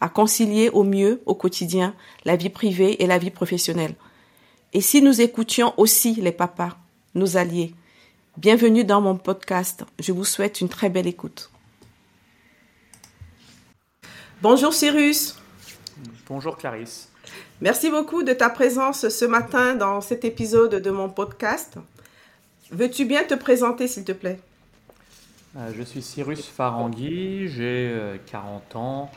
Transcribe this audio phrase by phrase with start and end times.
[0.00, 3.94] à concilier au mieux au quotidien la vie privée et la vie professionnelle.
[4.72, 6.76] Et si nous écoutions aussi les papas,
[7.14, 7.74] nos alliés
[8.36, 9.84] Bienvenue dans mon podcast.
[9.98, 11.50] Je vous souhaite une très belle écoute.
[14.40, 15.36] Bonjour Cyrus.
[16.26, 17.10] Bonjour Clarisse.
[17.60, 21.74] Merci beaucoup de ta présence ce matin dans cet épisode de mon podcast.
[22.70, 24.40] Veux-tu bien te présenter s'il te plaît?
[25.56, 27.94] Euh, Je suis Cyrus Farangui, j'ai
[28.30, 29.10] 40 euh, ans.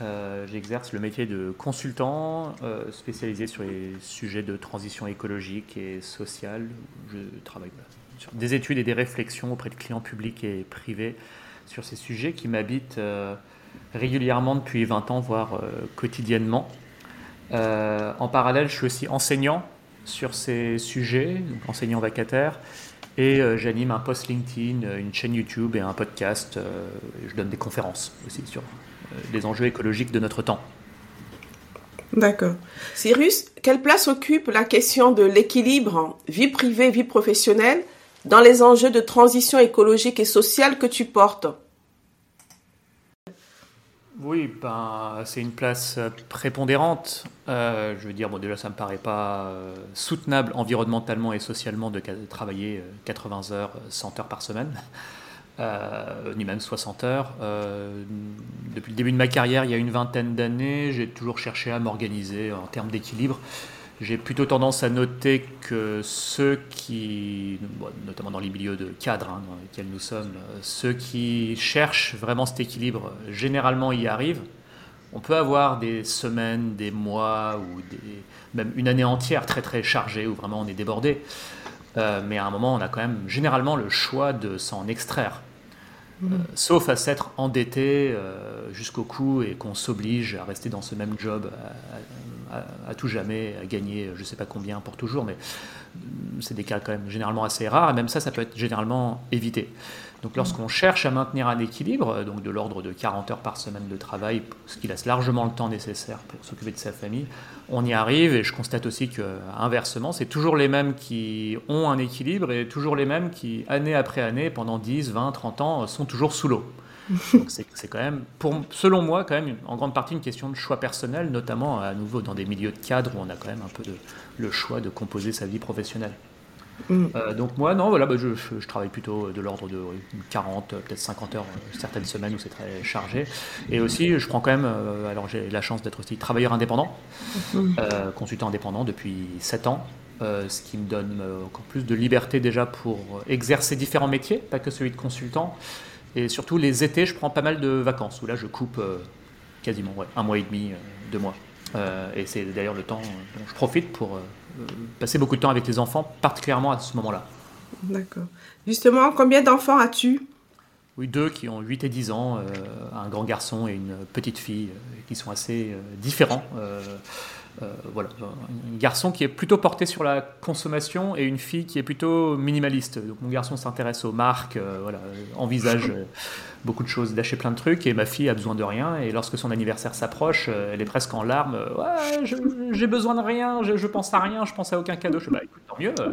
[0.00, 6.00] Euh, j'exerce le métier de consultant euh, spécialisé sur les sujets de transition écologique et
[6.00, 6.68] sociale.
[7.12, 7.70] Je travaille
[8.18, 11.16] sur des études et des réflexions auprès de clients publics et privés
[11.66, 13.34] sur ces sujets qui m'habitent euh,
[13.92, 15.60] régulièrement depuis 20 ans, voire
[15.96, 16.68] quotidiennement.
[17.52, 19.62] en parallèle, je suis aussi enseignant
[20.04, 22.58] sur ces sujets, donc enseignant vacataire,
[23.16, 26.58] et j'anime un post LinkedIn, une chaîne YouTube et un podcast.
[27.28, 28.62] je donne des conférences aussi sur
[29.32, 30.60] les enjeux écologiques de notre temps.
[32.12, 32.54] D'accord.
[32.94, 37.82] Cyrus, quelle place occupe la question de l'équilibre vie privée, vie professionnelle
[38.24, 41.46] dans les enjeux de transition écologique et sociale que tu portes?
[44.20, 47.24] Oui, ben, c'est une place prépondérante.
[47.48, 51.38] Euh, je veux dire, bon, déjà, ça ne me paraît pas euh, soutenable environnementalement et
[51.38, 54.72] socialement de travailler 80 euh, heures, 100 heures par semaine.
[55.60, 57.34] Euh, ni même 60 heures.
[57.42, 58.04] Euh,
[58.76, 61.72] depuis le début de ma carrière, il y a une vingtaine d'années, j'ai toujours cherché
[61.72, 63.40] à m'organiser en termes d'équilibre.
[64.00, 67.58] J'ai plutôt tendance à noter que ceux qui,
[68.06, 72.14] notamment dans les milieux de cadres hein, dans lesquels nous sommes, euh, ceux qui cherchent
[72.14, 74.42] vraiment cet équilibre, généralement y arrivent.
[75.12, 77.80] On peut avoir des semaines, des mois ou
[78.54, 81.22] même une année entière très très chargée où vraiment on est débordé.
[81.96, 85.40] mais à un moment, on a quand même généralement le choix de s'en extraire.
[86.24, 90.94] Euh, sauf à s'être endetté euh, jusqu'au cou et qu'on s'oblige à rester dans ce
[90.94, 91.50] même job
[92.88, 95.36] à, tout jamais, à gagner je ne sais pas combien pour toujours, mais
[95.96, 98.56] mm, c'est des cas quand même généralement assez rares, et même ça, ça peut être
[98.56, 99.68] généralement évité.
[100.22, 103.86] Donc lorsqu'on cherche à maintenir un équilibre, donc de l'ordre de 40 heures par semaine
[103.88, 107.26] de travail, ce qui laisse largement le temps nécessaire pour s'occuper de sa famille,
[107.68, 109.22] on y arrive et je constate aussi que
[109.56, 113.94] inversement, c'est toujours les mêmes qui ont un équilibre et toujours les mêmes qui, année
[113.94, 116.64] après année, pendant 10, 20, 30 ans, sont toujours sous l'eau.
[117.48, 120.80] C'est quand même, pour, selon moi, quand même en grande partie une question de choix
[120.80, 123.68] personnel, notamment à nouveau dans des milieux de cadre où on a quand même un
[123.68, 123.94] peu de,
[124.38, 126.12] le choix de composer sa vie professionnelle.
[126.88, 127.06] Mm.
[127.14, 129.78] Euh, donc moi, non, voilà, bah, je, travaille plutôt de l'ordre de
[130.30, 133.26] 40, peut-être 50 heures euh, certaines semaines où c'est très chargé.
[133.70, 136.96] Et aussi, je prends quand même, euh, alors j'ai la chance d'être aussi travailleur indépendant,
[137.54, 137.76] mm.
[138.14, 139.86] consultant indépendant depuis 7 ans.
[140.20, 142.98] ce qui me donne encore plus de liberté déjà pour
[143.28, 145.56] exercer différents métiers, pas que celui de consultant.
[146.18, 148.82] Et surtout les étés, je prends pas mal de vacances, où là je coupe
[149.62, 150.72] quasiment un mois et demi,
[151.12, 151.34] deux mois.
[152.16, 153.00] et c'est d'ailleurs le temps
[153.36, 154.18] dont je profite pour
[154.98, 157.24] passer beaucoup de temps avec les enfants, particulièrement à ce moment-là.
[157.84, 158.26] D'accord.
[158.66, 160.20] Justement, combien d'enfants as-tu?
[160.98, 162.42] Oui, deux qui ont 8 et 10 ans, euh,
[162.92, 166.42] un grand garçon et une petite fille, euh, qui sont assez euh, différents.
[167.92, 171.82] Voilà, un garçon qui est plutôt porté sur la consommation et une fille qui est
[171.82, 172.98] plutôt minimaliste.
[172.98, 175.00] Donc mon garçon s'intéresse aux marques, voilà,
[175.36, 175.92] envisage
[176.64, 179.12] beaucoup de choses, d'acheter plein de trucs, et ma fille a besoin de rien, et
[179.12, 182.24] lorsque son anniversaire s'approche, euh, elle est presque en larmes, euh, ouais,
[182.72, 185.18] j'ai besoin de rien, je, pense à rien, je pense à aucun cadeau.
[185.18, 185.40] Je bah
[185.78, 186.12] mieux, euh,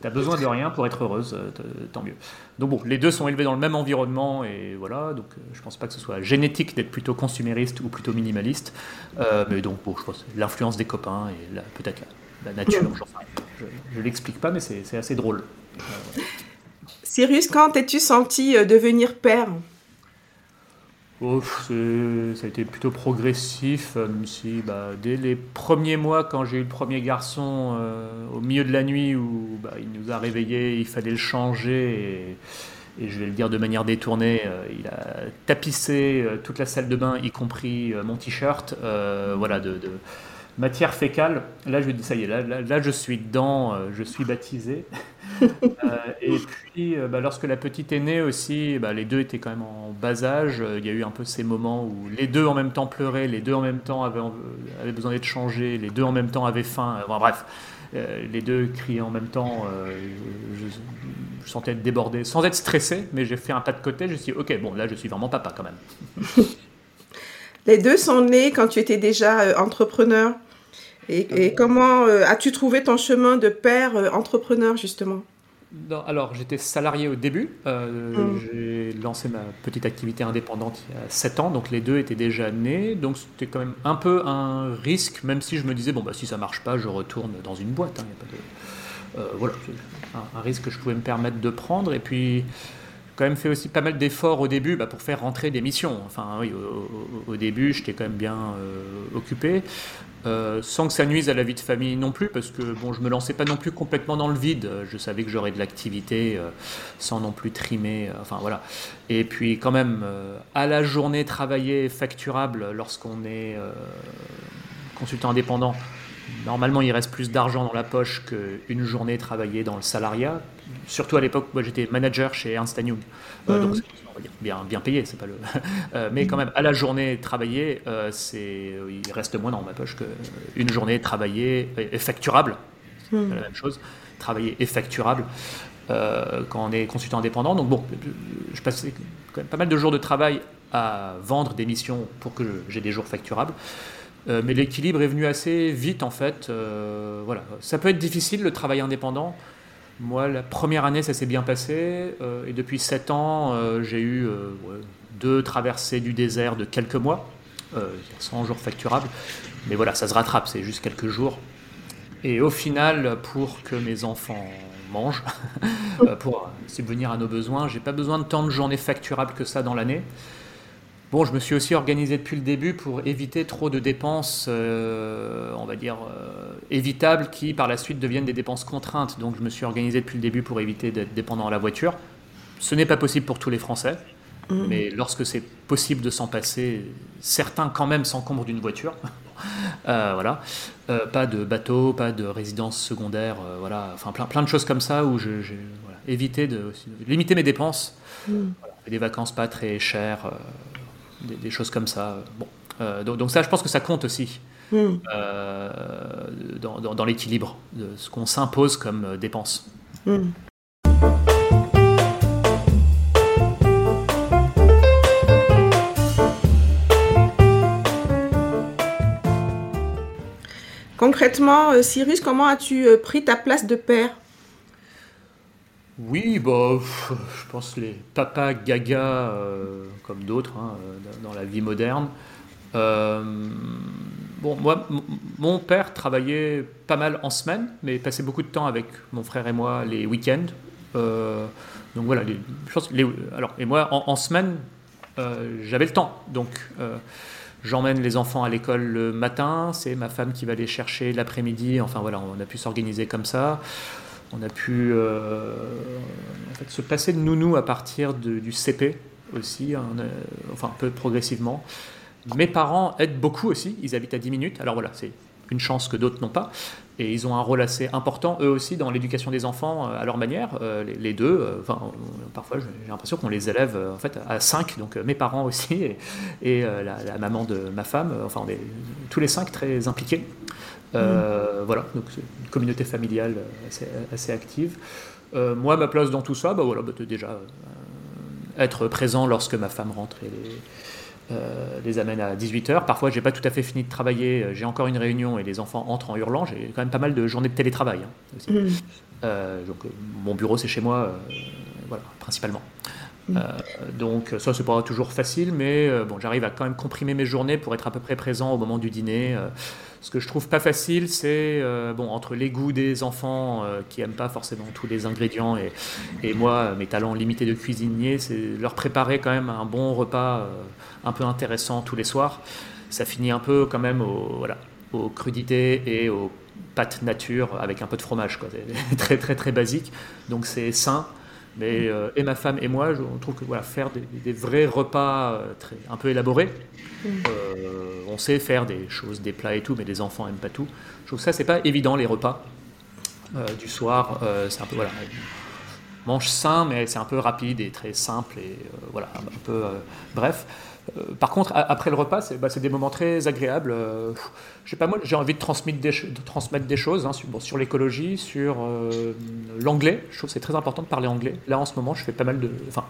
[0.00, 1.36] t'as as besoin de rien pour être heureuse,
[1.92, 2.14] tant mieux.
[2.58, 5.76] Donc bon, les deux sont élevés dans le même environnement, et voilà, donc je pense
[5.76, 8.74] pas que ce soit génétique d'être plutôt consumériste ou plutôt minimaliste,
[9.50, 12.02] mais donc bon, je pense l'influence des copains et peut-être
[12.44, 12.82] la, nature,
[13.58, 13.64] je,
[13.94, 15.42] je l'explique pas, mais c'est assez drôle.
[17.02, 19.48] Cyrus, quand t'es-tu senti devenir père?
[21.22, 26.46] Oh, ça a été plutôt progressif, euh, même si bah, dès les premiers mois, quand
[26.46, 30.10] j'ai eu le premier garçon euh, au milieu de la nuit où bah, il nous
[30.10, 32.36] a réveillés, il fallait le changer,
[32.98, 36.88] et, je vais le dire de manière détournée, euh, il a tapissé toute la salle
[36.88, 39.78] de bain, y compris mon t-shirt, voilà, de,
[40.58, 41.42] matière fécale.
[41.66, 44.84] Là, je dis ça y est, là, là, je suis dedans, je suis baptisé.
[46.22, 49.62] et puis, bah, lorsque la petite est née aussi, bah, les deux étaient quand même
[49.62, 50.62] en bas âge.
[50.78, 53.26] Il y a eu un peu ces moments où les deux en même temps pleuraient,
[53.26, 54.20] les deux en même temps avaient,
[54.92, 56.98] besoin d'être changés, les deux en même temps avaient faim.
[57.08, 57.44] bref,
[57.92, 59.66] les deux criaient en même temps.
[60.58, 64.06] Je, je, sentais être débordé, sans être stressé, mais j'ai fait un pas de côté.
[64.06, 66.46] Je me suis dit, ok, bon, là, je suis vraiment papa quand même.
[67.66, 70.34] Les deux sont nés quand tu étais déjà euh, entrepreneur.
[71.08, 75.24] Et, comment euh, as-tu trouvé ton chemin de père euh, entrepreneur justement?
[76.06, 77.50] Alors, j'étais salarié au début.
[77.64, 78.40] Hum.
[78.40, 82.14] J'ai lancé ma petite activité indépendante il y a 7 ans, donc les deux étaient
[82.14, 82.94] déjà nés.
[82.94, 86.12] Donc, c'était quand même un peu un risque, même si je me disais, bon, bah,
[86.12, 88.00] si ça marche pas, je retourne dans une boîte.
[88.00, 89.54] Hein, voilà,
[90.14, 91.92] un, un, risque que je pouvais me permettre de prendre.
[91.92, 92.44] Et puis,
[93.16, 96.00] quand même fait aussi pas mal d'efforts au début bah, pour faire rentrer des missions.
[96.06, 96.52] Enfin, oui,
[97.26, 98.82] au, début, j'étais quand même bien euh,
[99.14, 99.62] occupé,
[100.26, 102.92] euh, sans que ça nuise à la vie de famille non plus, parce que bon,
[102.92, 104.70] je me lançais pas non plus complètement dans le vide.
[104.90, 106.50] Je savais que j'aurais de l'activité euh,
[106.98, 108.10] sans non plus trimer.
[108.20, 108.62] enfin voilà.
[109.08, 110.04] Et puis quand même,
[110.54, 113.56] à la journée travailler facturable lorsqu'on est
[114.94, 115.74] consultant indépendant.
[116.46, 120.40] Normalement, il reste plus d'argent dans la poche qu'une journée travaillée dans le salariat,
[120.86, 122.98] surtout à l'époque, moi j'étais manager chez Ernst Young,
[123.48, 123.76] euh, donc
[124.40, 125.34] bien, bien payé, c'est pas le.
[125.94, 129.72] Euh, mais quand même, à la journée travaillée, euh, c'est, il reste moins dans ma
[129.72, 132.56] poche qu'une journée travaillée et facturable,
[133.10, 133.34] c'est hmm.
[133.34, 133.80] la même chose,
[134.18, 135.24] travailler et facturable.
[135.88, 137.56] quand on est consultant indépendant.
[137.56, 137.84] Donc bon,
[138.54, 138.92] je passais
[139.32, 140.40] quand même pas mal de jours de travail
[140.72, 143.54] à vendre des missions pour que j'ai des jours facturables.
[144.28, 146.50] mais l'équilibre est venu assez vite en fait.
[147.26, 149.34] voilà, ça peut être difficile le travail indépendant.
[150.00, 152.14] Moi, la première année, ça s'est bien passé.
[152.22, 154.52] Euh, et depuis 7 ans, euh, j'ai eu euh,
[155.20, 157.28] deux traversées du désert de quelques mois,
[158.18, 159.08] 100 jours facturables.
[159.68, 161.38] Mais voilà, ça se rattrape, c'est juste quelques jours.
[162.24, 164.50] Et au final, pour que mes enfants
[164.90, 165.22] mangent,
[166.20, 169.62] pour subvenir à nos besoins, j'ai pas besoin de tant de journées facturables que ça
[169.62, 170.02] dans l'année.
[171.12, 175.52] Bon, je me suis aussi organisé depuis le début pour éviter trop de dépenses, euh,
[175.56, 179.18] on va dire, euh, évitables qui par la suite deviennent des dépenses contraintes.
[179.18, 181.94] Donc je me suis organisé depuis le début pour éviter d'être dépendant à la voiture.
[182.60, 183.98] Ce n'est pas possible pour tous les Français,
[184.50, 184.66] mmh.
[184.68, 186.84] mais lorsque c'est possible de s'en passer,
[187.20, 188.94] certains quand même s'encombrent d'une voiture.
[189.88, 190.42] Euh, voilà.
[191.14, 193.92] pas de bateau, pas de résidence secondaire, voilà.
[193.94, 196.74] Enfin plein, plein de choses comme ça où j'ai voilà, évité de,
[197.08, 197.96] limiter mes dépenses.
[198.28, 198.48] Mmh.
[198.88, 200.30] des vacances pas très chères
[201.22, 202.24] des, choses comme ça.
[202.38, 202.46] Bon.
[202.80, 204.40] Euh, donc, ça, je pense que ça compte aussi
[204.72, 204.96] hmm.
[205.14, 205.70] euh,
[206.60, 209.70] dans, l'équilibre de ce qu'on s'impose comme euh, dépense.
[210.06, 210.30] Hmm.
[220.96, 224.10] Concrètement, Cyrus, comment as-tu pris ta place de père?
[225.98, 226.78] Oui, bah,
[227.10, 232.08] je pense les papas gaga, euh, comme d'autres hein, euh, dans la vie moderne.
[232.74, 233.22] Euh,
[235.38, 239.46] mon père travaillait pas mal en semaine, mais passait beaucoup de temps avec mon frère
[239.46, 240.46] et moi les week-ends.
[240.94, 242.22] donc voilà,
[243.36, 244.56] alors, et moi, en, semaine,
[245.62, 246.22] j'avais le temps.
[246.28, 246.48] Donc,
[247.64, 251.82] j'emmène les enfants à l'école le matin, c'est ma femme qui va les chercher l'après-midi.
[251.82, 253.60] Enfin voilà, on a pu s'organiser comme ça.
[254.32, 255.54] On a pu euh,
[256.68, 258.96] se passer de nounou à partir du CP
[259.36, 259.84] aussi, hein,
[260.52, 261.64] enfin un peu progressivement.
[262.36, 264.60] Mes parents aident beaucoup aussi, ils habitent à 10 minutes.
[264.60, 265.10] Alors voilà, c'est
[265.50, 266.50] une chance que d'autres n'ont pas.
[266.98, 270.04] Et ils ont un rôle assez important, eux aussi, dans l'éducation des enfants euh, à
[270.04, 271.58] leur manière, euh, les, deux.
[271.60, 271.92] Enfin,
[272.34, 275.96] parfois, j'ai l'impression qu'on les élève en fait, à 5, donc mes parents aussi,
[276.42, 278.12] et, la, maman de ma femme.
[278.24, 278.52] Enfin, on
[279.08, 280.24] tous les cinq très impliqués.
[280.94, 283.36] Euh, voilà, donc une communauté familiale
[284.12, 284.76] assez, active.
[285.34, 287.38] Euh, moi, ma place dans tout ça, bah voilà, bah, déjà euh,
[288.58, 290.30] être présent lorsque ma femme rentre et
[291.84, 292.84] les, amène à 18h.
[292.86, 295.60] Parfois, j'ai pas tout à fait fini de travailler, j'ai encore une réunion et les
[295.60, 296.44] enfants entrent en hurlant.
[296.44, 298.00] J'ai quand même pas mal de journées de télétravail.
[298.50, 298.52] Hein,
[299.22, 299.66] mm.
[299.66, 299.76] donc,
[300.24, 301.12] mon bureau, c'est chez moi,
[301.88, 302.62] voilà, principalement.
[303.28, 303.38] Mm.
[303.96, 307.58] donc ça c'est pas toujours facile, mais bon j'arrive à quand même comprimer mes journées
[307.58, 309.36] pour être à peu près présent au moment du dîner.
[310.02, 313.82] Ce que je trouve pas facile, c'est euh, bon entre les goûts des enfants euh,
[313.88, 315.72] qui aiment pas forcément tous les ingrédients et,
[316.22, 320.38] et, moi mes talents limités de cuisinier, c'est leur préparer quand même un bon repas
[320.38, 320.46] euh,
[321.04, 322.40] un peu intéressant tous les soirs.
[322.88, 324.56] Ça finit un peu quand même au, voilà,
[324.94, 326.30] aux crudités et aux
[326.74, 328.48] pâtes nature avec un peu de fromage, quoi.
[328.96, 329.92] très très très basique.
[330.30, 331.06] Donc c'est sain.
[331.56, 335.76] Mais et ma femme et moi, on trouve que voilà, faire des, vrais repas très,
[335.90, 336.48] un peu élaborés,
[337.06, 340.48] euh, on sait faire des choses, des plats et tout, mais les enfants n'aiment pas
[340.48, 340.68] tout.
[341.02, 342.44] Je trouve que ça, c'est pas évident, les repas.
[343.58, 344.20] du soir.
[344.48, 344.90] c'est un peu voilà,
[346.06, 348.56] mange sain, mais c'est un peu rapide et très simple et
[348.92, 349.64] voilà, un peu
[350.14, 350.46] bref.
[351.18, 353.72] Par contre, après le repas, c'est bah, des moments très agréables.
[353.72, 358.56] moi, j'ai envie de transmettre des, de transmettre des choses hein, sur, l'écologie, sur
[359.60, 360.04] l'anglais.
[360.10, 361.34] Je trouve que c'est très important de parler anglais.
[361.48, 362.84] Là, en ce moment, je fais pas mal de, enfin,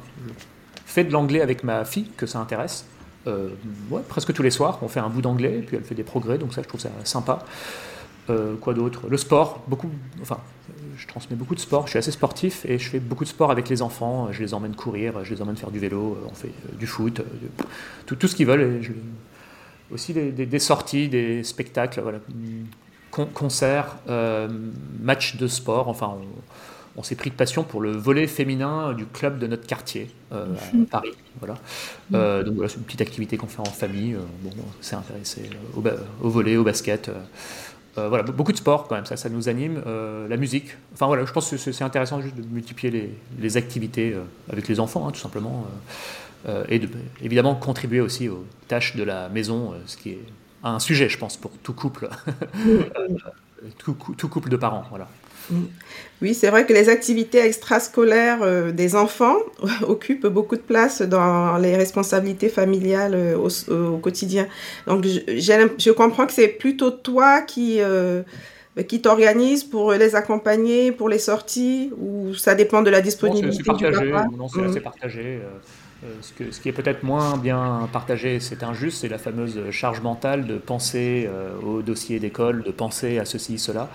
[0.90, 2.84] fais de l'anglais avec ma fille que ça intéresse.
[3.26, 3.50] Euh,
[4.08, 6.54] presque tous les soirs, on fait un bout d'anglais, puis elle fait des progrès, donc
[6.54, 7.44] ça, je trouve ça sympa.
[8.28, 9.02] Euh, quoi d'autre?
[9.08, 10.38] Le sport, beaucoup, enfin,
[11.00, 13.50] je transmets beaucoup de sport, je suis assez sportif et je fais beaucoup de sport
[13.50, 16.48] avec les enfants, je les emmène courir, je les emmène faire du vélo, on fait
[16.48, 17.22] euh, du foot,
[18.06, 18.82] tout, tout, ce qu'ils veulent.
[19.90, 22.18] aussi des, sorties, des spectacles, voilà,
[23.32, 23.96] concerts,
[25.00, 26.26] matchs de sport, enfin, on,
[26.96, 30.54] on s'est pris de passion pour le volet féminin du club de notre quartier euh,
[30.54, 30.86] à mhm.
[30.86, 31.12] Paris.
[31.38, 31.54] Voilà.
[31.54, 32.16] Mhm.
[32.16, 34.14] Euh, donc voilà, c'est une petite activité qu'on fait en famille.
[34.14, 35.82] Euh, bon, on s'est intéressé au,
[36.22, 37.10] au, volet, au basket.
[37.96, 39.82] Voilà, beaucoup de sport quand même, ça, ça nous anime.
[40.28, 44.16] la musique, enfin voilà, je pense que c'est intéressant juste de multiplier les, activités
[44.50, 45.66] avec les enfants, hein, tout simplement.
[46.68, 46.88] et de,
[47.22, 50.24] évidemment contribuer aussi aux tâches de la maison, ce qui est
[50.62, 52.08] un sujet, je pense, pour tout couple,
[53.78, 54.84] tout, tout, couple de parents.
[54.90, 55.08] Voilà.
[56.22, 59.36] Oui, c'est vrai que les activités extrascolaires euh, des enfants
[59.86, 64.46] occupent beaucoup de place dans les responsabilités familiales euh, au, quotidien.
[64.86, 65.20] Donc, je,
[65.78, 68.22] je comprends que c'est plutôt toi qui, euh,
[68.86, 73.78] qui t'organise pour les accompagner, pour les sorties, ou ça dépend de la disponibilité non,
[73.78, 75.40] partagé, du papa Non, c'est assez partagé.
[76.22, 80.00] Ce, que, ce, qui est peut-être moins bien partagé, c'est injuste, c'est la fameuse charge
[80.00, 81.28] mentale de penser
[81.62, 83.90] au dossier d'école, de penser à ceci, cela.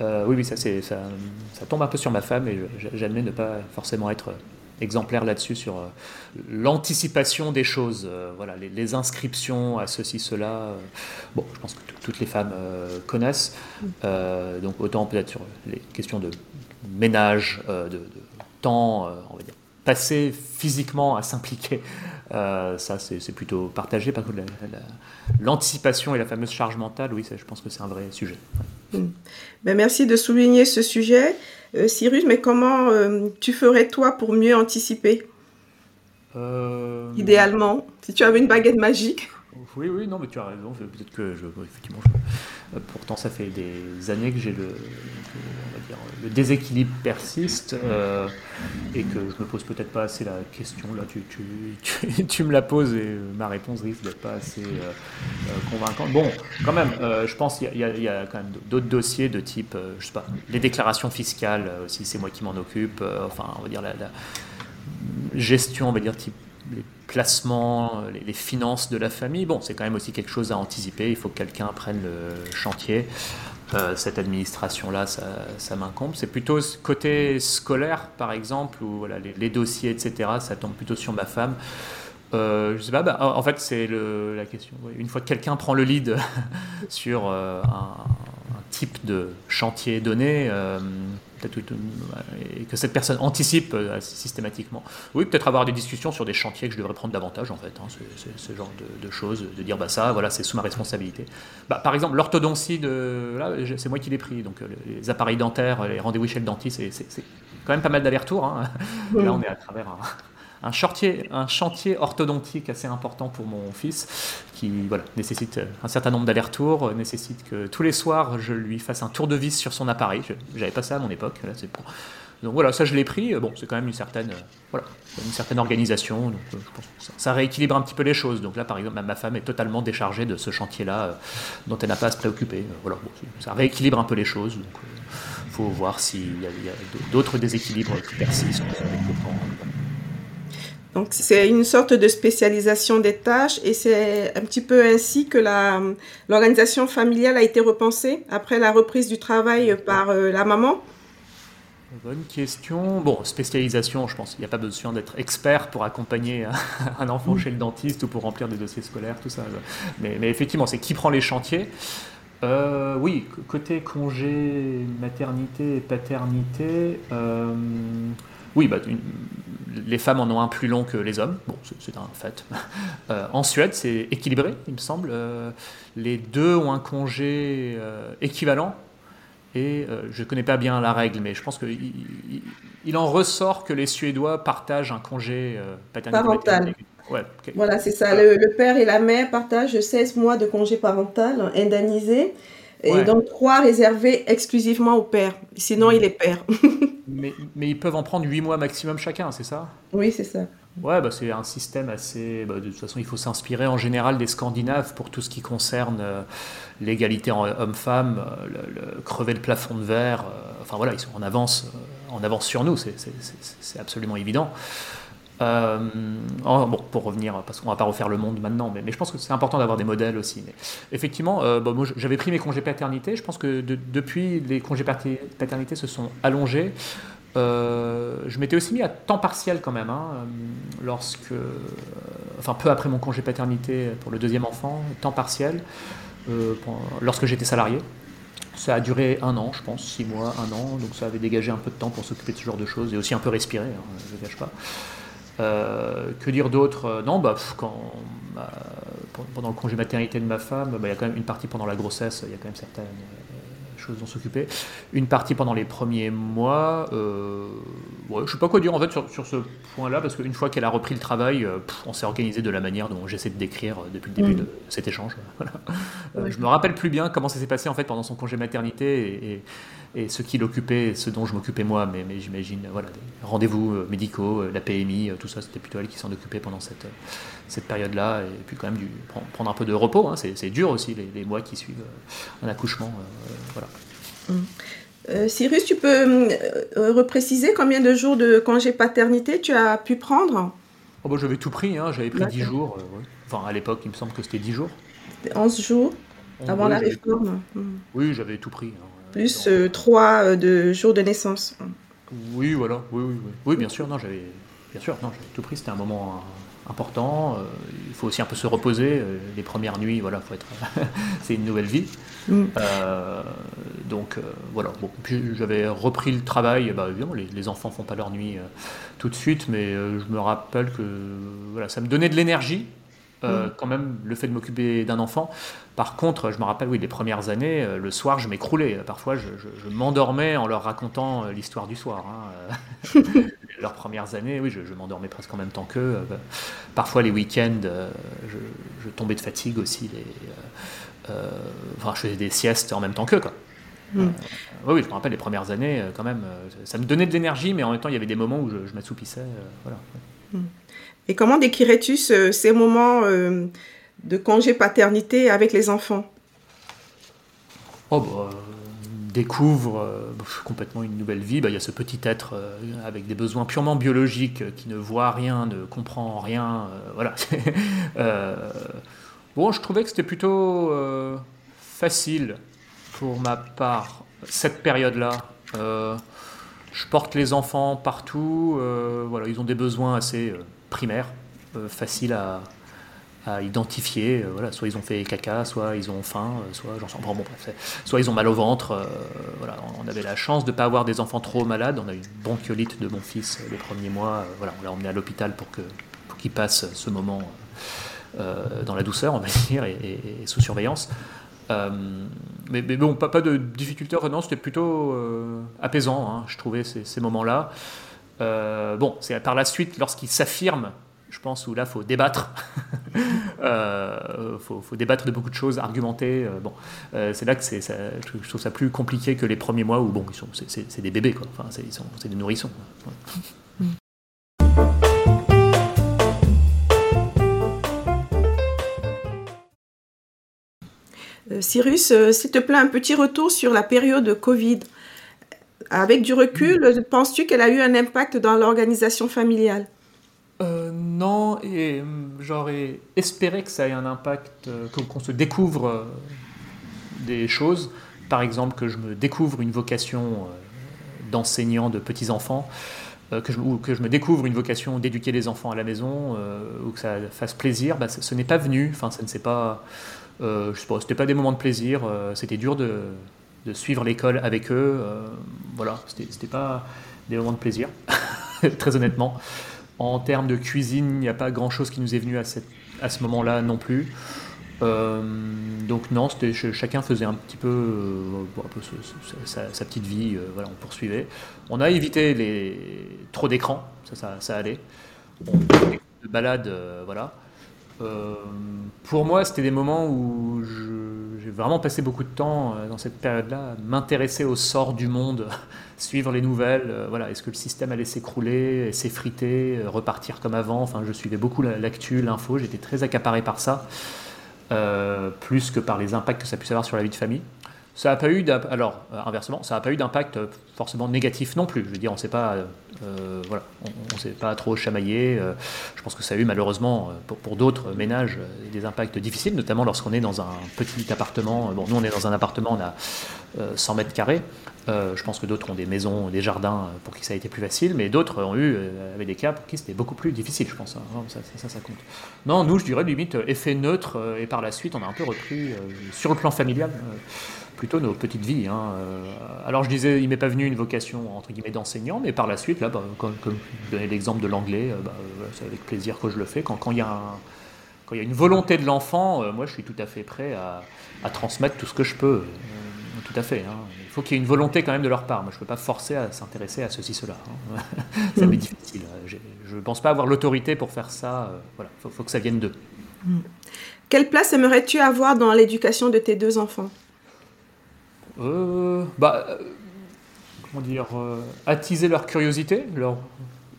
[0.00, 2.58] Euh, oui, oui, ça, ça, ça, tombe un peu sur ma femme et
[2.94, 4.34] j'admets ne pas forcément être
[4.80, 5.86] exemplaire là-dessus sur euh,
[6.50, 10.74] l'anticipation des choses, euh, voilà, les, inscriptions à ceci, cela.
[11.36, 12.52] bon, je pense que toutes les femmes
[13.06, 13.56] connaissent,
[14.02, 16.30] donc autant peut-être sur les questions de
[16.90, 18.00] ménage, de,
[18.60, 21.82] temps, on va dire, passé physiquement à s'impliquer.
[22.34, 24.12] Ça, c'est plutôt partagé.
[24.12, 24.38] Par contre,
[25.40, 28.36] l'anticipation et la fameuse charge mentale, oui, je pense que c'est un vrai sujet.
[28.92, 29.08] Hmm.
[29.62, 31.36] Ben, merci de souligner ce sujet.
[31.76, 35.26] Euh, Cyrus, mais comment euh, tu ferais toi pour mieux anticiper?
[36.36, 39.28] Euh, Idéalement, si tu avais une baguette magique.
[39.76, 40.72] Oui, oui, non, mais tu as raison.
[40.72, 42.00] Peut-être que je, effectivement,
[42.92, 44.68] pourtant ça fait des années que j'ai le,
[46.22, 47.76] le déséquilibre persiste
[48.94, 50.88] et que je me pose peut-être pas assez la question.
[50.94, 51.02] Là,
[52.28, 54.62] tu, me la poses et ma réponse risque d'être pas assez
[55.70, 56.12] convaincante.
[56.12, 56.30] Bon,
[56.64, 60.12] quand même, je pense qu'il y, a quand même d'autres dossiers de type, je sais
[60.12, 63.02] pas, les déclarations fiscales aussi, c'est moi qui m'en occupe.
[63.24, 64.10] enfin, on va dire la, la
[65.34, 66.34] gestion, on va dire type
[66.72, 70.56] les placements, les, finances de la famille, bon, c'est quand même aussi quelque chose à
[70.56, 71.10] anticiper.
[71.10, 73.06] Il faut que quelqu'un prenne le chantier.
[73.74, 75.22] Euh, cette administration-là, ça,
[75.58, 76.12] ça m'incombe.
[76.14, 81.12] C'est plutôt côté scolaire, par exemple, où voilà, les, dossiers, etc., ça tombe plutôt sur
[81.12, 81.54] ma femme.
[82.32, 84.76] Euh, je sais pas, bah, en fait, c'est la question.
[84.96, 86.16] Une fois que quelqu'un prend le lead
[86.88, 87.96] sur euh, un,
[88.74, 90.78] type de chantier donné, euh,
[92.56, 94.82] et que cette personne anticipe euh, systématiquement.
[95.14, 97.72] Oui, peut-être avoir des discussions sur des chantiers que je devrais prendre davantage, en fait,
[97.78, 97.86] hein,
[98.36, 98.70] ce, genre
[99.02, 101.24] de, choses, de dire, bah ça, voilà, c'est sous ma responsabilité.
[101.68, 105.36] Bah, par exemple, l'orthodontie, de, là, c'est moi qui l'ai pris, donc euh, les appareils
[105.36, 107.24] dentaires, les rendez-vous chez le dentiste, c'est
[107.64, 108.44] quand même pas mal d'aller-retour.
[108.44, 108.70] Hein.
[109.14, 109.98] Là, on est à travers un
[110.64, 116.92] un chantier, orthodontique assez important pour mon fils, qui voilà, nécessite un certain nombre d'allers-retours,
[116.94, 120.22] nécessite que tous les soirs je lui fasse un tour de vis sur son appareil.
[120.56, 121.40] J'avais pas ça à mon époque.
[122.44, 123.34] Donc voilà, ça je l'ai pris.
[123.36, 124.30] Bon, c'est quand même une certaine,
[124.70, 124.86] voilà,
[125.24, 126.32] une certaine organisation.
[126.54, 126.58] Euh,
[127.16, 128.42] ça, rééquilibre un petit peu les choses.
[128.42, 131.12] Donc là, par exemple, ma femme est totalement déchargée de ce chantier-là, euh,
[131.66, 132.58] dont elle n'a pas à se préoccuper.
[132.58, 132.98] Euh, voilà,
[133.40, 134.58] ça rééquilibre un peu les choses.
[135.46, 138.62] Il faut voir s'il y a, a d'autres déséquilibres qui persistent.
[140.94, 145.38] Donc c'est une sorte de spécialisation des tâches et c'est un petit peu ainsi que
[146.28, 150.80] l'organisation familiale a été repensée après la reprise du travail par euh, la maman.
[152.02, 153.00] Bonne question.
[153.00, 156.44] Bon, spécialisation, je pense qu'il n'y a pas besoin d'être expert pour accompagner
[156.98, 159.42] un enfant chez le dentiste ou pour remplir des dossiers scolaires, tout ça.
[160.00, 161.68] Mais, effectivement, c'est qui prend les chantiers.
[162.42, 167.54] Euh, oui, côté congé, maternité et paternité, euh,
[168.56, 168.78] oui, bah,
[169.86, 171.38] les femmes en ont un plus long que les hommes.
[171.46, 172.44] Bon, c'est un fait.
[173.10, 175.10] Euh, en Suède, c'est équilibré, il me semble.
[175.12, 175.50] Euh,
[175.94, 178.74] les deux ont un congé euh, équivalent.
[179.54, 181.92] Et je ne connais pas bien la règle, mais je pense qu'il
[182.84, 185.60] il, en ressort que les Suédois partagent un congé
[185.92, 186.74] parental.
[187.54, 188.16] Voilà, c'est ça.
[188.16, 192.34] Le, le, père et la mère partagent 16 mois de congé parental indemnisé
[192.84, 195.34] Et donc trois réservés exclusivement au père.
[195.56, 196.44] Sinon, il est père.
[197.08, 199.68] mais, mais, ils peuvent en prendre huit mois maximum chacun, c'est ça?
[199.92, 200.40] Oui, c'est ça.
[200.82, 202.44] Ouais, bah, c'est un système assez.
[202.44, 205.40] Bah, de toute façon, il faut s'inspirer en général des Scandinaves pour tout ce qui
[205.40, 206.22] concerne euh,
[206.80, 210.22] l'égalité homme-femme, euh, le, crever le plafond de verre.
[210.22, 211.70] Euh, enfin voilà, ils sont en avance,
[212.10, 214.50] en avance sur nous, c'est absolument évident.
[215.42, 215.78] Euh,
[216.44, 219.18] bon, pour revenir, parce qu'on va pas refaire le monde maintenant, mais, je pense que
[219.18, 220.44] c'est important d'avoir des modèles aussi.
[220.92, 223.16] Effectivement, euh, moi j'avais pris mes congés paternité.
[223.16, 226.72] Je pense que depuis, les congés paternité se sont allongés.
[227.36, 230.24] Euh, je m'étais aussi mis à temps partiel quand même, hein,
[230.84, 231.32] lorsque,
[232.38, 235.62] enfin peu après mon congé paternité pour le deuxième enfant, temps partiel,
[237.00, 237.78] lorsque j'étais salarié.
[238.56, 241.50] Ça a duré un an, je pense, six mois, un an, donc ça avait dégagé
[241.50, 243.28] un peu de temps pour s'occuper de ce genre de choses et aussi un peu
[243.28, 244.48] respirer, hein, je ne cache pas.
[245.40, 246.86] Euh, que dire d'autre?
[246.86, 247.92] Euh, Non, bah, quand,
[248.34, 248.50] bah,
[249.34, 251.46] pendant le congé maternité de ma femme, bah, il y a quand même une partie
[251.46, 252.84] pendant la grossesse, il y a quand même certaines
[253.84, 254.46] choses dont s'occuper.
[254.92, 256.86] Une partie pendant les premiers mois.
[256.92, 257.48] Euh,
[258.08, 259.36] ouais, je sais pas quoi dire en fait sur, sur ce
[259.76, 262.60] point-là, parce qu'une fois qu'elle a repris le travail, euh, on s'est organisé de la
[262.60, 264.38] manière dont j'essaie de décrire euh, depuis le début mm.
[264.38, 265.16] de cet échange.
[265.38, 265.52] Voilà.
[266.16, 268.36] Euh, je me rappelle plus bien comment ça s'est passé en fait pendant son congé
[268.36, 269.42] maternité et, et,
[270.08, 272.88] ce qui l'occupait, ce dont je m'occupais moi, mais, mais j'imagine, voilà,
[273.22, 276.86] rendez-vous médicaux, la PMI, tout ça, c'était plutôt elle qui s'en occupait pendant cette,
[277.48, 278.88] cette période-là, et puis quand même du,
[279.32, 281.84] prendre un peu de repos, hein, c'est dur aussi les, les, mois qui suivent
[282.42, 282.92] un accouchement.
[283.54, 283.68] voilà.
[284.28, 284.44] Mm.
[285.10, 289.96] Euh, Cyrus, tu peux euh, repréciser combien de jours de congé paternité tu as pu
[289.96, 290.52] prendre?
[291.02, 291.92] Oh bah, J'avais tout pris, hein.
[291.92, 292.78] j'avais pris 10 jours.
[292.78, 294.70] Euh, enfin, à l'époque, il me semble que c'était 10 jours.
[295.34, 295.92] 11 jours
[296.48, 297.40] avant la réforme.
[297.54, 297.62] Mm.
[297.94, 298.68] Oui, j'avais tout pris.
[298.68, 299.03] Hein.
[299.14, 301.56] Plus 3 de jours de naissance.
[302.32, 302.82] Oui, voilà.
[302.90, 303.32] Oui, oui, oui.
[303.46, 304.22] oui bien sûr, non, j'avais
[304.72, 305.56] bien sûr, non, j'avais tout pris.
[305.56, 306.24] C'était un moment
[306.68, 307.36] important.
[307.38, 307.44] Euh,
[307.88, 308.98] il faut aussi un peu se reposer.
[309.00, 310.46] Euh, les premières nuits, voilà, faut être.
[311.22, 311.86] c'est une nouvelle vie.
[312.28, 312.44] Mm.
[312.56, 313.22] Euh,
[313.88, 314.18] donc
[314.52, 314.72] voilà.
[314.80, 316.72] Bon, puis j'avais repris le travail.
[316.72, 318.36] Bah, évidemment, les, les, enfants font pas leur nuit
[318.98, 320.82] tout de suite, mais je me rappelle que
[321.52, 322.66] voilà, ça me donnait de l'énergie.
[323.24, 323.50] Mm.
[323.56, 325.30] quand même le fait de m'occuper d'un enfant.
[325.76, 328.80] Par contre, je me rappelle, oui, les premières années, le soir, je m'écroulais.
[328.86, 329.28] Parfois, je,
[329.70, 332.04] m'endormais en leur racontant l'histoire du soir.
[332.06, 333.00] Hein.
[333.60, 335.96] leurs premières années, oui, je, m'endormais presque en même temps qu'eux.
[336.10, 336.16] Euh,
[336.74, 337.90] parfois, les week-ends, euh,
[338.28, 339.90] je, tombais de fatigue aussi.
[339.92, 340.04] Les,
[341.10, 341.30] euh,
[341.78, 343.20] enfin, je faisais des siestes en même temps qu'eux.
[343.20, 343.32] Quoi.
[343.94, 344.08] Mm.
[344.66, 346.22] oui, je me rappelle les premières années, quand même,
[346.64, 348.50] ça me donnait de l'énergie, mais en même temps, il y avait des moments où
[348.50, 349.24] je, m'assoupissais.
[349.62, 349.78] voilà.
[350.32, 350.38] Mm.
[351.08, 356.10] Et comment décrirais-tu ces moments de congé paternité avec les enfants?
[357.90, 358.30] Oh, bah,
[359.14, 360.12] découvre euh,
[360.44, 363.44] complètement une nouvelle vie, bah, il y a ce petit être euh, avec des besoins
[363.44, 366.68] purement biologiques euh, qui ne voit rien, ne comprend rien.
[366.94, 367.14] voilà.
[369.36, 370.72] bon, je trouvais que c'était plutôt
[371.60, 372.36] facile
[372.94, 375.12] pour ma part, cette période-là.
[375.54, 378.58] je porte les enfants partout,
[379.08, 380.32] voilà, ils ont des besoins assez
[380.74, 381.06] primaires,
[381.68, 382.42] faciles à,
[383.40, 384.22] identifier.
[384.22, 387.00] Euh, voilà, soit ils ont fait caca, soit ils ont faim, euh, soit j'en sens
[387.00, 387.16] bon,
[387.86, 388.72] soit ils ont mal au ventre.
[388.72, 388.84] Euh,
[389.38, 391.78] voilà, on avait la chance de ne pas avoir des enfants trop malades.
[391.78, 394.26] On a eu une bronchiolite de mon fils les premiers mois.
[394.38, 395.46] voilà, on l'a emmené à l'hôpital pour
[396.18, 397.22] qu'il passe ce moment
[398.66, 400.90] dans la douceur, on va dire, et, sous surveillance.
[402.50, 404.94] mais, bon, pas, de difficulté, non, c'était plutôt
[405.62, 407.52] apaisant, hein, je trouvais ces moments-là.
[408.18, 410.72] Bon, c'est par la suite, lorsqu'il s'affirme
[411.14, 412.30] je pense, où là, il faut débattre.
[413.40, 416.24] Euh, faut, débattre de beaucoup de choses, argumenter.
[416.24, 416.52] Euh, bon,
[416.94, 420.06] euh, c'est là que je trouve ça plus compliqué que les premiers mois où, bon,
[420.32, 421.26] c'est, des bébés, quoi.
[421.36, 422.48] Enfin, c'est, des nourrissons.
[431.40, 434.60] Cyrus, s'il te plaît, un petit retour sur la période Covid.
[435.70, 439.66] Avec du recul, penses-tu qu'elle a eu un impact dans l'organisation familiale?
[440.42, 441.84] Euh, non, et euh,
[442.20, 445.86] j'aurais espéré que ça ait un impact, euh, qu'on se découvre
[447.00, 447.70] des choses.
[448.08, 450.26] Par exemple, que je me découvre une vocation
[451.10, 452.48] d'enseignant de petits-enfants,
[453.12, 456.16] ou que je me découvre une vocation d'éduquer les enfants à la maison,
[456.66, 457.76] ou que ça fasse plaisir.
[457.76, 459.64] Bah, ce, n'est pas venu, enfin, ça ne s'est pas.
[460.20, 461.82] je sais pas, c'était pas des moments de plaisir,
[462.14, 462.80] c'était dur de,
[463.46, 464.80] de suivre l'école avec eux.
[465.56, 466.66] voilà, c'était pas
[467.08, 467.68] des moments de plaisir,
[468.58, 469.20] très honnêtement.
[469.78, 473.02] En termes de cuisine, il n'y a pas grand-chose qui nous est venu à, ce
[473.02, 473.92] moment-là non plus.
[474.62, 475.02] Euh,
[475.66, 478.24] donc non, chacun faisait un petit peu, euh,
[479.24, 481.08] sa, petite vie, euh, on poursuivait.
[481.50, 482.58] On a évité les,
[483.10, 484.60] trop d'écrans, ça, allait.
[485.26, 486.50] On, de balades,
[486.84, 487.14] voilà.
[487.78, 493.56] Pour moi, c'était des moments où j'ai vraiment passé beaucoup de temps dans cette période-là,
[493.64, 495.26] m'intéresser au sort du monde,
[495.76, 496.86] suivre les nouvelles.
[496.88, 501.42] voilà, est-ce que le système allait s'écrouler, s'effriter, repartir comme avant Enfin, je suivais beaucoup
[501.42, 502.38] l'actu, l'info.
[502.38, 503.66] J'étais très accaparé par ça,
[505.20, 507.22] plus que par les impacts que ça puisse avoir sur la vie de famille.
[507.74, 511.34] Ça n'a pas eu alors euh, inversement, ça n'a pas eu d'impact euh, forcément négatif
[511.34, 511.64] non plus.
[511.64, 512.36] Je veux dire, on s'est pas,
[512.84, 513.42] euh, voilà,
[513.92, 515.20] on, s'est pas trop chamaillé.
[515.74, 518.18] je pense que ça a eu malheureusement pour, d'autres ménages
[518.52, 521.50] des impacts difficiles, notamment lorsqu'on est dans un petit appartement.
[521.52, 522.74] Bon, nous on est dans un appartement, on a
[523.56, 524.22] 100 mètres carrés.
[524.68, 527.42] je pense que d'autres ont des maisons, des jardins pour qui ça a été plus
[527.42, 528.56] facile, mais d'autres ont eu
[528.94, 530.76] avec des cas pour qui c'était beaucoup plus difficile, je pense.
[530.76, 531.02] Hein.
[531.08, 531.78] Ça, ça, ça, compte.
[532.26, 535.02] Non, nous, je dirais limite effet neutre, et par la suite, on a un peu
[535.02, 535.50] repris
[535.92, 536.70] sur le plan familial
[537.56, 538.46] plutôt nos petites vies.
[538.46, 538.72] Hein.
[538.76, 539.02] Euh,
[539.46, 542.36] alors je disais, il m'est pas venu une vocation entre guillemets d'enseignant, mais par la
[542.36, 543.14] suite, là, bah, comme,
[543.66, 546.42] je donnais l'exemple de l'anglais, euh, bah, euh, c'est avec plaisir que je le fais.
[546.42, 550.34] Quand, il y a une volonté de l'enfant, moi je suis tout à fait prêt
[550.34, 550.62] à,
[551.10, 552.22] transmettre tout ce que je peux.
[553.04, 553.44] tout à fait.
[553.48, 553.56] Hein.
[553.84, 555.22] Il faut qu'il y ait une volonté quand même de leur part.
[555.22, 557.16] Moi je ne peux pas forcer à s'intéresser à ceci, cela.
[557.54, 557.60] Hein.
[558.16, 558.82] ça m'est difficile.
[559.06, 561.30] Je ne pense pas avoir l'autorité pour faire ça.
[561.56, 562.52] voilà, il faut, que ça vienne d'eux.
[563.90, 566.70] Quelle place aimerais-tu avoir dans l'éducation de tes deux enfants?
[568.20, 569.38] Euh, bah, euh,
[570.42, 572.96] comment dire, euh, attiser leur curiosité, leur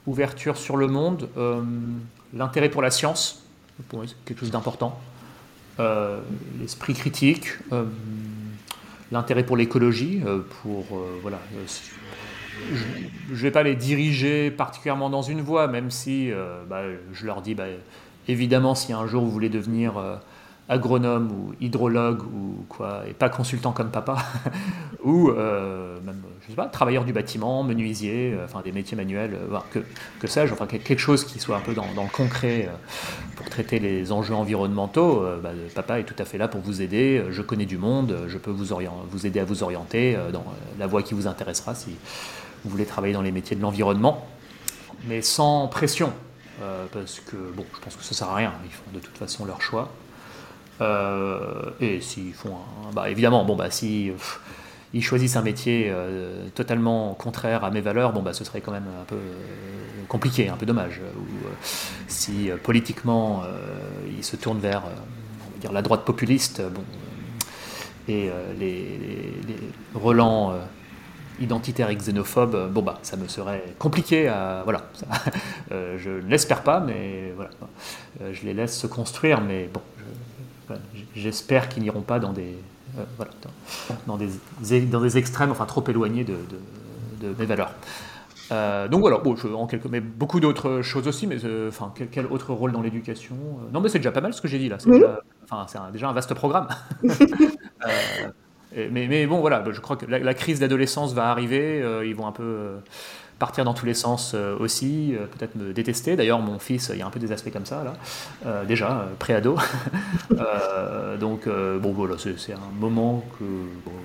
[0.07, 1.27] ouverture sur le monde,
[2.33, 3.43] l'intérêt pour la science,
[4.25, 4.99] quelque chose d'important,
[6.59, 7.47] l'esprit critique,
[9.11, 10.21] l'intérêt pour l'écologie,
[10.61, 10.85] pour
[11.23, 11.39] voilà.
[12.69, 16.29] je ne vais pas les diriger particulièrement dans une voie, même si
[16.69, 17.65] bah, je leur dis, bah,
[18.27, 19.93] évidemment, si un jour vous voulez devenir
[20.67, 24.17] agronome ou hydrologue ou quoi, et pas consultant comme papa,
[25.03, 29.35] ou euh, même, je sais pas, travailleur du bâtiment, menuisier, euh, enfin des métiers manuels,
[29.35, 29.79] euh, que,
[30.19, 32.69] que sais-je, enfin quelque chose qui soit un peu dans, le concret
[33.35, 37.23] pour traiter les enjeux environnementaux, bah, papa est tout à fait là pour vous aider,
[37.29, 38.73] je connais du monde, je peux vous,
[39.09, 40.45] vous aider à vous orienter dans
[40.79, 41.91] la voie qui vous intéressera si
[42.63, 44.25] vous voulez travailler dans les métiers de l'environnement,
[45.07, 46.11] mais sans pression.
[46.91, 48.53] parce que bon, je pense que ça sert à rien.
[48.65, 49.91] Ils font de toute façon leur choix.
[50.81, 52.55] Euh, et s'ils font
[52.93, 54.11] bah évidemment, bon bah si
[54.93, 58.71] ils choisissent un métier euh, totalement contraire à mes valeurs, bon bah ce serait quand
[58.71, 61.01] même un peu euh, compliqué, un peu dommage.
[61.17, 61.25] Ou
[62.07, 63.43] si politiquement
[64.17, 64.83] ils se tournent vers
[65.59, 66.83] dire la droite populiste, bon
[68.07, 68.99] et les,
[69.95, 70.53] relents
[71.39, 74.31] identitaires et xénophobes, bon bah ça me serait compliqué
[74.63, 74.83] voilà.
[75.71, 77.49] je ne l'espère pas, mais voilà,
[78.31, 79.81] je les laisse se construire, mais bon.
[81.15, 82.55] J'espère qu'ils n'iront pas dans des,
[82.97, 83.03] euh,
[84.07, 86.35] dans, des, dans des extrêmes, enfin trop éloignés de,
[87.21, 87.73] de, mes valeurs.
[88.51, 91.91] Euh, donc voilà, bon, je, en quelques, mais beaucoup d'autres choses aussi, mais euh, enfin,
[92.11, 93.35] quel, autre rôle dans l'éducation
[93.73, 94.77] Non, mais c'est déjà pas mal ce que j'ai dit là.
[94.79, 96.67] C'est déjà, enfin, c'est déjà un vaste programme.
[98.73, 101.83] mais, mais, bon, voilà, je crois que la, la crise d'adolescence va arriver.
[102.05, 102.75] ils vont un peu
[103.39, 106.15] partir dans tous les sens euh, aussi, euh, peut-être me détester.
[106.15, 107.93] D'ailleurs, mon fils, il y a un peu des aspects comme ça, là,
[108.45, 109.57] euh, déjà, pré-ado.
[111.19, 113.45] donc, bon, voilà, c'est un moment que.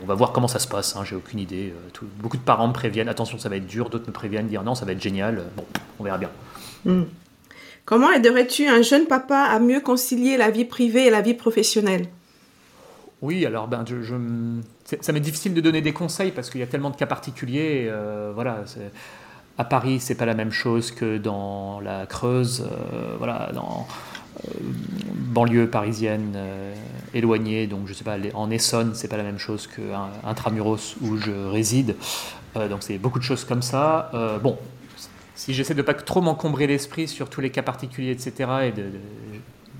[0.02, 1.72] on va voir comment ça se passe, hein, j'ai aucune idée.
[2.18, 4.74] beaucoup de parents me préviennent, attention, ça va être dur, d'autres me préviennent, dire non,
[4.74, 5.44] ça va être génial.
[5.56, 5.64] Bon,
[5.98, 6.30] on verra bien.
[6.84, 7.04] Hmm.
[7.84, 12.06] Comment aiderais-tu un jeune papa à mieux concilier la vie privée et la vie professionnelle?
[13.22, 14.14] Oui, alors ben, je,
[15.00, 17.90] ça m'est difficile de donner des conseils parce qu'il y a tellement de cas particuliers.
[18.34, 18.64] voilà,
[19.60, 23.86] à Paris, c'est pas la même chose que dans la Creuse, euh, voilà, dans
[24.38, 24.52] euh,
[25.16, 26.74] banlieue parisienne euh,
[27.12, 31.18] éloignée, donc je sais pas, en Essonne, c'est pas la même chose qu'un intramuros où
[31.18, 31.94] je réside.
[32.54, 34.10] donc c'est beaucoup de choses comme ça.
[34.42, 34.56] bon,
[35.34, 38.32] si j'essaie de pas trop m'encombrer l'esprit sur tous les cas particuliers, etc.,
[38.64, 38.84] et de,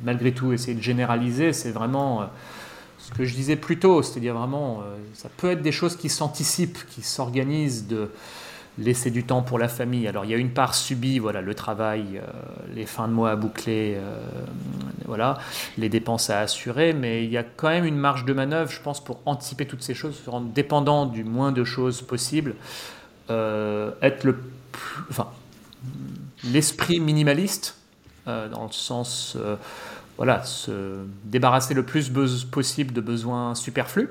[0.05, 2.29] malgré tout essayer de généraliser, c'est vraiment
[2.99, 4.83] ce que je disais plus tôt, c'est-à-dire vraiment,
[5.15, 8.11] ça peut être des choses qui s'anticipent, qui s'organisent de
[8.79, 10.07] laisser du temps pour la famille.
[10.07, 12.27] Alors il y a une part subie, voilà, le travail, euh,
[12.75, 14.17] les fins de mois à boucler, euh,
[15.07, 15.39] voilà,
[15.77, 18.81] les dépenses à assurer, mais il y a quand même une marge de manœuvre, je
[18.81, 22.55] pense, pour anticiper toutes ces choses, se rendre dépendant du moins de choses possibles,
[23.31, 24.39] euh, être le
[25.11, 25.29] enfin,
[26.45, 27.77] l'esprit minimaliste,
[28.27, 29.37] dans le sens,
[30.17, 32.13] voilà, se débarrasser le plus
[32.49, 34.09] possible de besoins superflus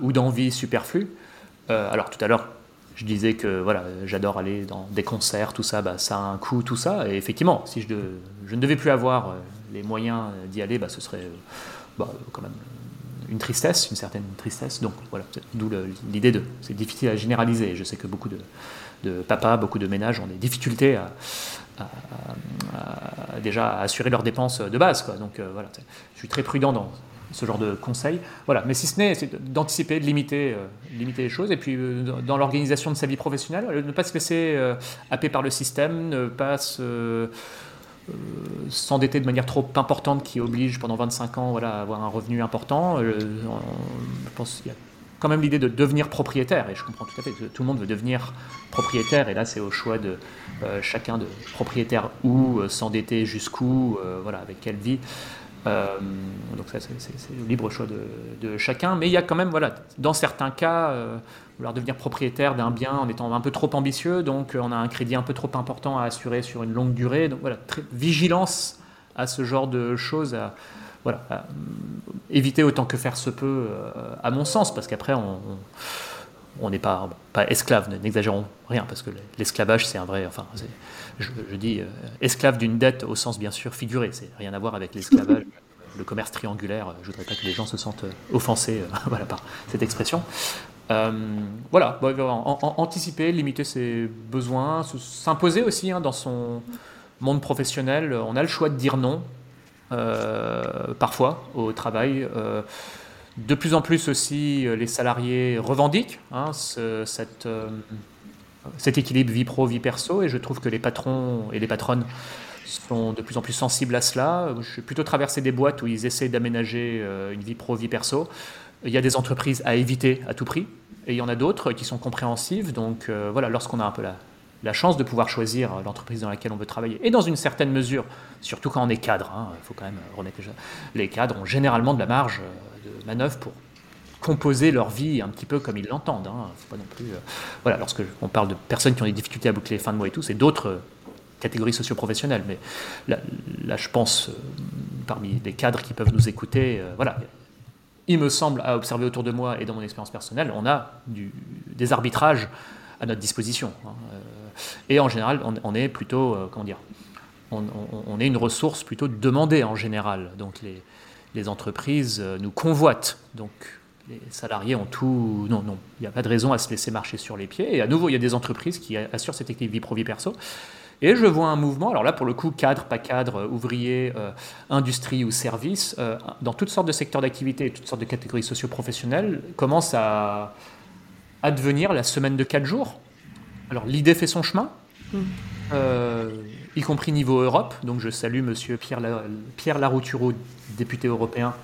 [0.00, 1.08] ou d'envies superflues.
[1.68, 2.46] alors tout à l'heure,
[3.00, 6.36] je disais que voilà, j'adore aller dans des concerts, tout ça, bah, ça a un
[6.36, 7.08] coût, tout ça.
[7.08, 7.88] Et effectivement, si je,
[8.46, 9.32] je ne devais plus avoir euh,
[9.72, 11.30] les moyens d'y aller, bah, ce serait euh,
[11.98, 12.52] bah, quand même
[13.30, 14.82] une tristesse, une certaine tristesse.
[14.82, 15.70] Donc voilà, d'où
[16.12, 16.42] l'idée de.
[16.60, 17.74] C'est difficile à généraliser.
[17.74, 21.10] Je sais que beaucoup de, papas, beaucoup de ménages ont des difficultés à,
[23.42, 25.00] déjà assurer leurs dépenses de base.
[25.02, 25.14] Quoi.
[25.14, 25.70] Donc voilà,
[26.14, 26.92] je suis très prudent dans
[27.32, 28.18] ce genre de conseils.
[28.46, 30.56] Voilà, mais si ce n'est, d'anticiper, de limiter,
[30.96, 31.50] limiter les choses.
[31.50, 31.76] Et puis
[32.26, 34.58] dans l'organisation de sa vie professionnelle, ne pas se laisser
[35.10, 37.28] happer par le système, ne pas se
[38.10, 38.14] euh,
[38.70, 42.42] s'endetter de manière trop importante qui oblige pendant 25 ans voilà, à avoir un revenu
[42.42, 42.98] important.
[42.98, 44.78] Euh, je pense qu'il y a
[45.18, 47.66] quand même l'idée de devenir propriétaire, et je comprends tout à fait que tout le
[47.66, 48.32] monde veut devenir
[48.70, 50.16] propriétaire, et là c'est au choix de
[50.62, 54.98] euh, chacun de propriétaire où, s'endetter jusqu'où, voilà, avec quelle vie.
[55.64, 59.74] Donc ça c'est le libre choix de, chacun, mais il y a quand même, voilà,
[59.98, 60.94] dans certains cas,
[61.60, 64.76] vouloir devenir propriétaire d'un bien en étant un peu trop ambitieux, donc euh, on a
[64.76, 67.28] un crédit un peu trop important à assurer sur une longue durée.
[67.28, 68.78] Donc voilà, très, vigilance
[69.14, 70.54] à ce genre de choses, à,
[71.04, 71.36] voilà, euh,
[72.30, 77.10] éviter autant que faire se peut, euh, à mon sens, parce qu'après on n'est pas,
[77.34, 80.24] pas esclave, n'exagérons rien, parce que l'esclavage, c'est un vrai.
[80.26, 80.46] Enfin,
[81.20, 81.80] je, dis
[82.20, 85.44] esclave d'une dette au sens bien sûr figuré, c'est rien à voir avec l'esclavage,
[85.98, 86.94] le commerce triangulaire.
[87.02, 90.22] Je voudrais pas que les gens se sentent offensés voilà, par cette expression.
[90.90, 91.12] Euh,
[91.70, 92.00] voilà,
[92.76, 96.62] anticiper, limiter ses besoins, s'imposer aussi hein, dans son
[97.20, 98.12] monde professionnel.
[98.12, 99.22] On a le choix de dire non,
[99.92, 102.26] euh, parfois, au travail.
[102.36, 102.62] Euh,
[103.36, 107.48] de plus en plus aussi, les salariés revendiquent hein, cette,
[108.78, 112.04] cet équilibre vie pro, vie perso, et je trouve que les patrons et les patronnes
[112.64, 114.54] sont de plus en plus sensibles à cela.
[114.60, 118.28] Je plutôt traversé des boîtes où ils essaient d'aménager une vie pro, vie perso.
[118.84, 120.66] Il y a des entreprises à éviter à tout prix,
[121.06, 122.72] et il y en a d'autres qui sont compréhensives.
[122.72, 124.16] Donc euh, voilà, lorsqu'on a un peu la,
[124.62, 127.70] la, chance de pouvoir choisir l'entreprise dans laquelle on veut travailler, et dans une certaine
[127.70, 128.04] mesure,
[128.40, 130.38] surtout quand on est cadre, hein, il faut quand même remettre
[130.94, 133.52] les, les cadres ont généralement de la marge euh, de manœuvre pour
[134.20, 136.26] composer leur vie un petit peu comme ils l'entendent.
[136.26, 136.50] Hein.
[136.68, 137.18] Pas non plus, euh,
[137.62, 139.98] voilà, lorsque on parle de personnes qui ont des difficultés à boucler les fins de
[139.98, 140.80] mois et tout, c'est d'autres
[141.40, 142.44] catégories socio-professionnelles.
[142.46, 142.58] Mais
[143.08, 144.30] là, je pense,
[145.06, 147.18] parmi les cadres qui peuvent nous écouter, voilà,
[148.10, 150.90] il me semble, à observer autour de moi et dans mon expérience personnelle, on a
[151.06, 152.48] des arbitrages
[153.00, 153.72] à notre disposition.
[153.86, 153.90] Hein.
[154.12, 154.18] Euh,
[154.88, 156.78] et en général, on, est plutôt, euh, comment dire,
[157.52, 160.32] on, est une ressource plutôt demandée en général.
[160.36, 160.60] Donc
[161.34, 163.16] les, entreprises euh, nous convoitent.
[163.34, 163.50] Donc
[164.08, 165.46] les salariés ont tout.
[165.48, 167.76] Non, non, il n'y a pas de raison à se laisser marcher sur les pieds.
[167.76, 170.34] Et à nouveau, il y a des entreprises qui assurent cette équilibre vie pro-vie perso
[171.02, 174.12] et je vois un mouvement, alors là pour le coup, cadre, pas cadre, euh, ouvrier,
[174.16, 174.32] euh,
[174.68, 178.42] industrie ou service, euh, dans toutes sortes de secteurs d'activité et toutes sortes de catégories
[178.42, 180.54] socio-professionnelles, commence à
[181.42, 183.00] advenir la semaine de 4 jours.
[183.70, 184.68] Alors l'idée fait son chemin,
[185.14, 185.20] mm.
[186.76, 187.74] y compris niveau Europe.
[187.82, 189.00] Donc je salue Monsieur Pierre,
[189.56, 190.32] Pierre Laroutureau,
[190.76, 191.54] député européen,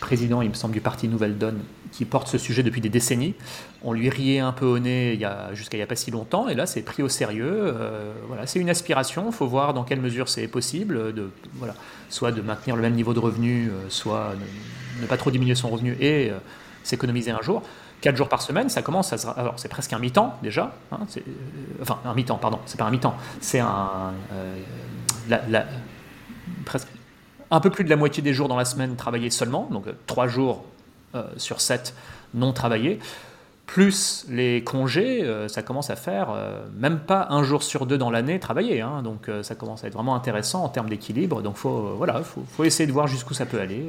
[0.00, 1.60] président, il me semble, du parti Nouvelle Donne,
[1.92, 3.34] qui porte ce sujet depuis des décennies.
[3.84, 5.18] On lui riait un peu au nez
[5.52, 7.52] jusqu'à il n'y a pas si longtemps, et là c'est pris au sérieux.
[7.52, 11.74] Euh, voilà, c'est une aspiration, il faut voir dans quelle mesure c'est possible, de, voilà,
[12.08, 14.32] soit de maintenir le même niveau de revenu, euh, soit
[15.00, 16.38] ne, pas trop diminuer son revenu et euh,
[16.82, 17.62] s'économiser un jour.
[18.00, 20.98] Quatre jours par semaine, ça commence à Alors c'est presque un mi-temps déjà, hein,
[21.80, 24.12] enfin un mi-temps, pardon, c'est pas un mi-temps, c'est un...
[26.64, 26.88] presque
[27.52, 30.26] un peu plus de la moitié des jours dans la semaine travaillés seulement, donc trois
[30.26, 30.64] jours
[31.14, 31.94] euh, sur 7
[32.32, 32.98] non travaillés,
[33.66, 37.98] plus les congés, euh, ça commence à faire euh, même pas un jour sur deux
[37.98, 38.80] dans l'année travailler.
[38.80, 39.02] Hein.
[39.02, 41.42] donc ça commence à être vraiment intéressant en termes d'équilibre.
[41.42, 43.88] Donc faut, voilà, faut, faut, essayer de voir jusqu'où ça peut aller.